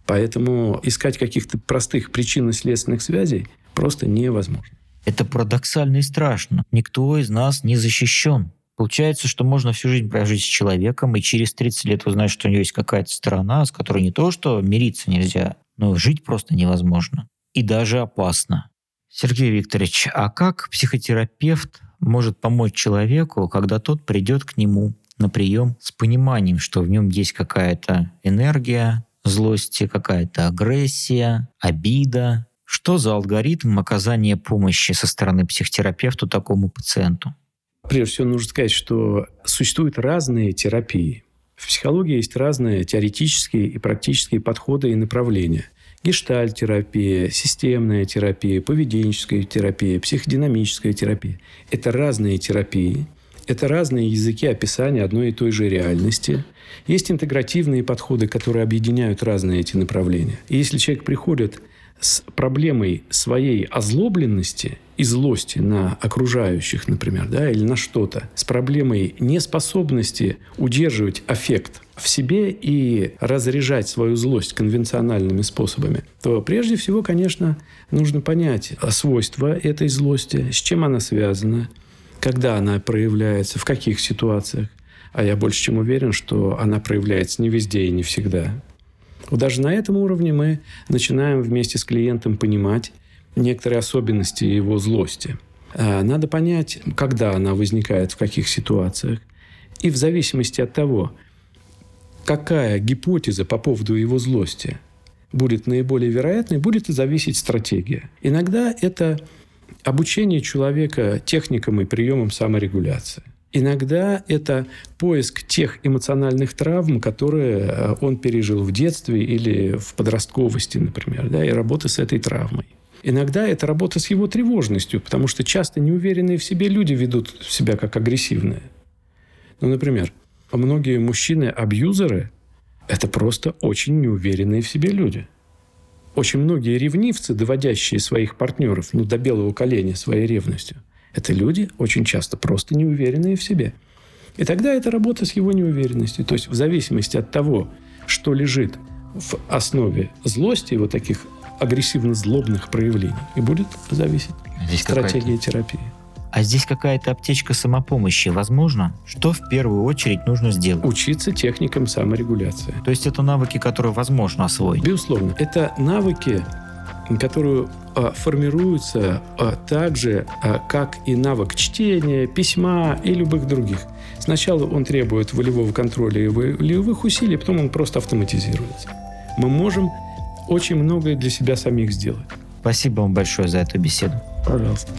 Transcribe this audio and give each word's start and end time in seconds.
Поэтому 0.05 0.79
искать 0.83 1.17
каких-то 1.17 1.57
простых 1.57 2.11
причинно-следственных 2.11 3.01
связей 3.01 3.47
просто 3.73 4.07
невозможно. 4.07 4.77
Это 5.05 5.25
парадоксально 5.25 5.97
и 5.97 6.01
страшно. 6.01 6.63
Никто 6.71 7.17
из 7.17 7.29
нас 7.29 7.63
не 7.63 7.75
защищен. 7.75 8.51
Получается, 8.76 9.28
что 9.28 9.43
можно 9.43 9.71
всю 9.71 9.89
жизнь 9.89 10.09
прожить 10.09 10.41
с 10.41 10.45
человеком, 10.45 11.15
и 11.15 11.21
через 11.21 11.53
30 11.53 11.86
лет 11.86 12.05
узнать, 12.05 12.30
что 12.30 12.47
у 12.47 12.51
него 12.51 12.59
есть 12.59 12.73
какая-то 12.73 13.11
сторона, 13.11 13.65
с 13.65 13.71
которой 13.71 14.03
не 14.03 14.11
то, 14.11 14.32
что 14.32 14.61
мириться 14.61 15.09
нельзя, 15.09 15.55
но 15.78 15.95
жить 15.95 16.23
просто 16.23 16.55
невозможно. 16.55 17.28
И 17.53 17.61
даже 17.61 17.99
опасно. 17.99 18.69
Сергей 19.07 19.49
Викторович, 19.49 20.09
а 20.13 20.30
как 20.30 20.69
психотерапевт 20.69 21.82
может 22.01 22.41
помочь 22.41 22.73
человеку, 22.73 23.47
когда 23.47 23.80
тот 23.80 24.05
придет 24.05 24.43
к 24.43 24.57
нему 24.57 24.93
на 25.17 25.30
прием 25.30 25.78
с 25.80 25.93
пониманием, 25.93 26.59
что 26.59 26.82
в 26.82 26.89
нем 26.89 27.07
есть 27.07 27.32
какая-то 27.32 28.11
энергия 28.23 29.05
злости, 29.23 29.88
какая-то 29.88 30.47
агрессия, 30.47 31.49
обида? 31.59 32.47
Что 32.65 32.97
за 32.97 33.13
алгоритм 33.13 33.80
оказания 33.80 34.38
помощи 34.38 34.91
со 34.91 35.07
стороны 35.07 35.45
психотерапевта 35.45 36.28
такому 36.28 36.69
пациенту? 36.69 37.34
Прежде 37.89 38.13
всего, 38.13 38.27
нужно 38.27 38.49
сказать, 38.49 38.71
что 38.71 39.27
существуют 39.43 39.97
разные 39.97 40.51
терапии. 40.53 41.23
В 41.55 41.67
психологии 41.67 42.15
есть 42.15 42.36
разные 42.36 42.83
теоретические 42.83 43.67
и 43.67 43.77
практические 43.77 44.41
подходы 44.41 44.91
и 44.91 44.95
направления. 44.95 45.65
Гештальт-терапия, 46.03 47.29
системная 47.29 48.05
терапия, 48.05 48.61
поведенческая 48.61 49.43
терапия, 49.43 49.99
психодинамическая 49.99 50.93
терапия. 50.93 51.39
Это 51.71 51.91
разные 51.91 52.38
терапии, 52.38 53.07
это 53.47 53.67
разные 53.67 54.09
языки 54.09 54.47
описания 54.47 55.03
одной 55.03 55.29
и 55.29 55.31
той 55.31 55.51
же 55.51 55.69
реальности. 55.69 56.43
Есть 56.88 57.11
интегративные 57.11 57.83
подходы, 57.83 58.27
которые 58.27 58.63
объединяют 58.63 59.23
разные 59.23 59.61
эти 59.61 59.77
направления. 59.77 60.39
И 60.49 60.57
если 60.57 60.77
человек 60.77 61.05
приходит 61.05 61.61
с 61.99 62.21
проблемой 62.36 63.03
своей 63.09 63.63
озлобленности 63.63 64.77
и 64.97 65.03
злости 65.03 65.59
на 65.59 65.97
окружающих, 66.01 66.87
например, 66.87 67.27
да, 67.27 67.49
или 67.49 67.63
на 67.63 67.75
что-то, 67.75 68.29
с 68.35 68.43
проблемой 68.43 69.15
неспособности 69.19 70.37
удерживать 70.57 71.23
аффект 71.27 71.81
в 71.95 72.07
себе 72.07 72.51
и 72.51 73.15
разряжать 73.19 73.87
свою 73.87 74.15
злость 74.15 74.53
конвенциональными 74.53 75.41
способами, 75.41 76.03
то 76.21 76.41
прежде 76.41 76.75
всего, 76.75 77.03
конечно, 77.03 77.57
нужно 77.91 78.21
понять 78.21 78.73
свойства 78.89 79.57
этой 79.57 79.87
злости, 79.87 80.51
с 80.51 80.55
чем 80.55 80.83
она 80.83 80.99
связана, 80.99 81.69
когда 82.19 82.57
она 82.57 82.79
проявляется, 82.79 83.59
в 83.59 83.65
каких 83.65 83.99
ситуациях. 83.99 84.69
А 85.13 85.23
я 85.23 85.37
больше 85.37 85.61
чем 85.61 85.77
уверен, 85.77 86.11
что 86.11 86.59
она 86.59 86.79
проявляется 86.79 87.41
не 87.41 87.49
везде 87.49 87.85
и 87.85 87.91
не 87.91 88.03
всегда. 88.03 88.61
Вот 89.29 89.39
даже 89.39 89.61
на 89.61 89.73
этом 89.73 89.95
уровне 89.97 90.33
мы 90.33 90.59
начинаем 90.89 91.41
вместе 91.41 91.77
с 91.77 91.85
клиентом 91.85 92.37
понимать 92.37 92.91
некоторые 93.36 93.79
особенности 93.79 94.43
его 94.43 94.77
злости. 94.77 95.38
А, 95.73 96.03
надо 96.03 96.27
понять, 96.27 96.79
когда 96.95 97.31
она 97.31 97.53
возникает, 97.53 98.11
в 98.11 98.17
каких 98.17 98.47
ситуациях. 98.47 99.19
И 99.81 99.89
в 99.89 99.97
зависимости 99.97 100.61
от 100.61 100.73
того, 100.73 101.11
какая 102.23 102.79
гипотеза 102.79 103.45
по 103.45 103.57
поводу 103.57 103.95
его 103.95 104.19
злости 104.19 104.77
будет 105.31 105.67
наиболее 105.67 106.09
вероятной, 106.09 106.57
будет 106.57 106.89
и 106.89 106.93
зависеть 106.93 107.38
стратегия. 107.38 108.09
Иногда 108.21 108.73
это 108.81 109.19
обучение 109.83 110.41
человека 110.41 111.21
техникам 111.23 111.81
и 111.81 111.86
приемам 111.86 112.31
саморегуляции. 112.31 113.23
Иногда 113.51 114.23
это 114.27 114.67
поиск 114.97 115.47
тех 115.47 115.79
эмоциональных 115.83 116.53
травм, 116.53 116.99
которые 116.99 117.59
э, 117.59 117.95
он 118.01 118.17
пережил 118.17 118.61
в 118.63 118.71
детстве 118.73 119.23
или 119.23 119.77
в 119.77 119.93
подростковости, 119.93 120.77
например, 120.77 121.29
да, 121.29 121.45
и 121.45 121.49
работа 121.51 121.88
с 121.88 121.97
этой 121.99 122.19
травмой. 122.19 122.65
Иногда 123.07 123.47
это 123.47 123.67
работа 123.67 123.99
с 123.99 124.09
его 124.09 124.25
тревожностью, 124.25 124.99
потому 124.99 125.27
что 125.27 125.43
часто 125.43 125.79
неуверенные 125.79 126.39
в 126.39 126.43
себе 126.43 126.67
люди 126.67 126.93
ведут 126.93 127.35
себя 127.47 127.77
как 127.77 127.95
агрессивные. 127.95 128.63
Ну, 129.61 129.69
например, 129.69 130.11
многие 130.51 130.97
мужчины-абьюзеры– 130.97 132.31
это 132.87 133.07
просто 133.07 133.51
очень 133.61 134.01
неуверенные 134.01 134.63
в 134.63 134.67
себе 134.67 134.89
люди. 134.89 135.27
Очень 136.15 136.39
многие 136.39 136.79
ревнивцы, 136.79 137.35
доводящие 137.35 137.99
своих 137.99 138.37
партнеров 138.37 138.89
ну, 138.93 139.05
до 139.05 139.19
белого 139.19 139.53
коленя 139.53 139.95
своей 139.95 140.25
ревностью– 140.25 140.77
это 141.15 141.31
люди 141.31 141.69
очень 141.77 142.05
часто 142.05 142.37
просто 142.37 142.75
неуверенные 142.75 143.35
в 143.35 143.43
себе. 143.43 143.73
И 144.35 144.43
тогда 144.43 144.73
это 144.73 144.91
работа 144.91 145.25
с 145.25 145.31
его 145.31 145.51
неуверенностью. 145.51 146.25
То 146.25 146.33
есть 146.33 146.47
в 146.47 146.53
зависимости 146.53 147.17
от 147.17 147.31
того, 147.31 147.69
что 148.05 148.33
лежит 148.33 148.73
в 149.13 149.39
основе 149.47 150.11
злости, 150.25 150.75
вот 150.75 150.91
таких 150.91 151.25
агрессивно-злобных 151.59 152.69
проявлений, 152.69 153.15
и 153.35 153.41
будет 153.41 153.67
зависеть 153.89 154.35
Здесь 154.67 154.81
стратегия 154.81 155.37
терапии. 155.37 155.79
А 156.31 156.43
здесь 156.43 156.65
какая-то 156.65 157.11
аптечка 157.11 157.53
самопомощи, 157.53 158.27
возможно? 158.27 158.93
Что 159.05 159.31
в 159.31 159.47
первую 159.47 159.83
очередь 159.83 160.27
нужно 160.27 160.51
сделать? 160.51 160.83
Учиться 160.83 161.31
техникам 161.31 161.87
саморегуляции. 161.87 162.73
То 162.83 162.89
есть 162.89 163.07
это 163.07 163.21
навыки, 163.21 163.57
которые 163.57 163.93
возможно 163.93 164.43
освоить? 164.43 164.83
Безусловно. 164.83 165.33
Это 165.37 165.73
навыки, 165.77 166.43
которую 167.21 167.69
а, 167.95 168.11
формируются 168.11 169.21
а, 169.37 169.55
так 169.55 169.95
же, 169.95 170.25
а, 170.43 170.59
как 170.59 170.97
и 171.05 171.15
навык 171.15 171.55
чтения, 171.55 172.27
письма 172.27 172.99
и 173.01 173.13
любых 173.13 173.47
других. 173.47 173.79
Сначала 174.19 174.65
он 174.65 174.83
требует 174.83 175.33
волевого 175.33 175.71
контроля 175.71 176.21
и 176.21 176.27
волевых 176.27 177.05
усилий, 177.05 177.37
потом 177.37 177.59
он 177.59 177.69
просто 177.69 177.99
автоматизируется. 177.99 178.89
Мы 179.37 179.47
можем 179.47 179.89
очень 180.47 180.75
многое 180.75 181.15
для 181.15 181.29
себя 181.29 181.55
самих 181.55 181.91
сделать. 181.91 182.25
Спасибо 182.61 183.01
вам 183.01 183.13
большое 183.13 183.47
за 183.47 183.59
эту 183.59 183.79
беседу. 183.79 184.15
Пожалуйста. 184.45 184.91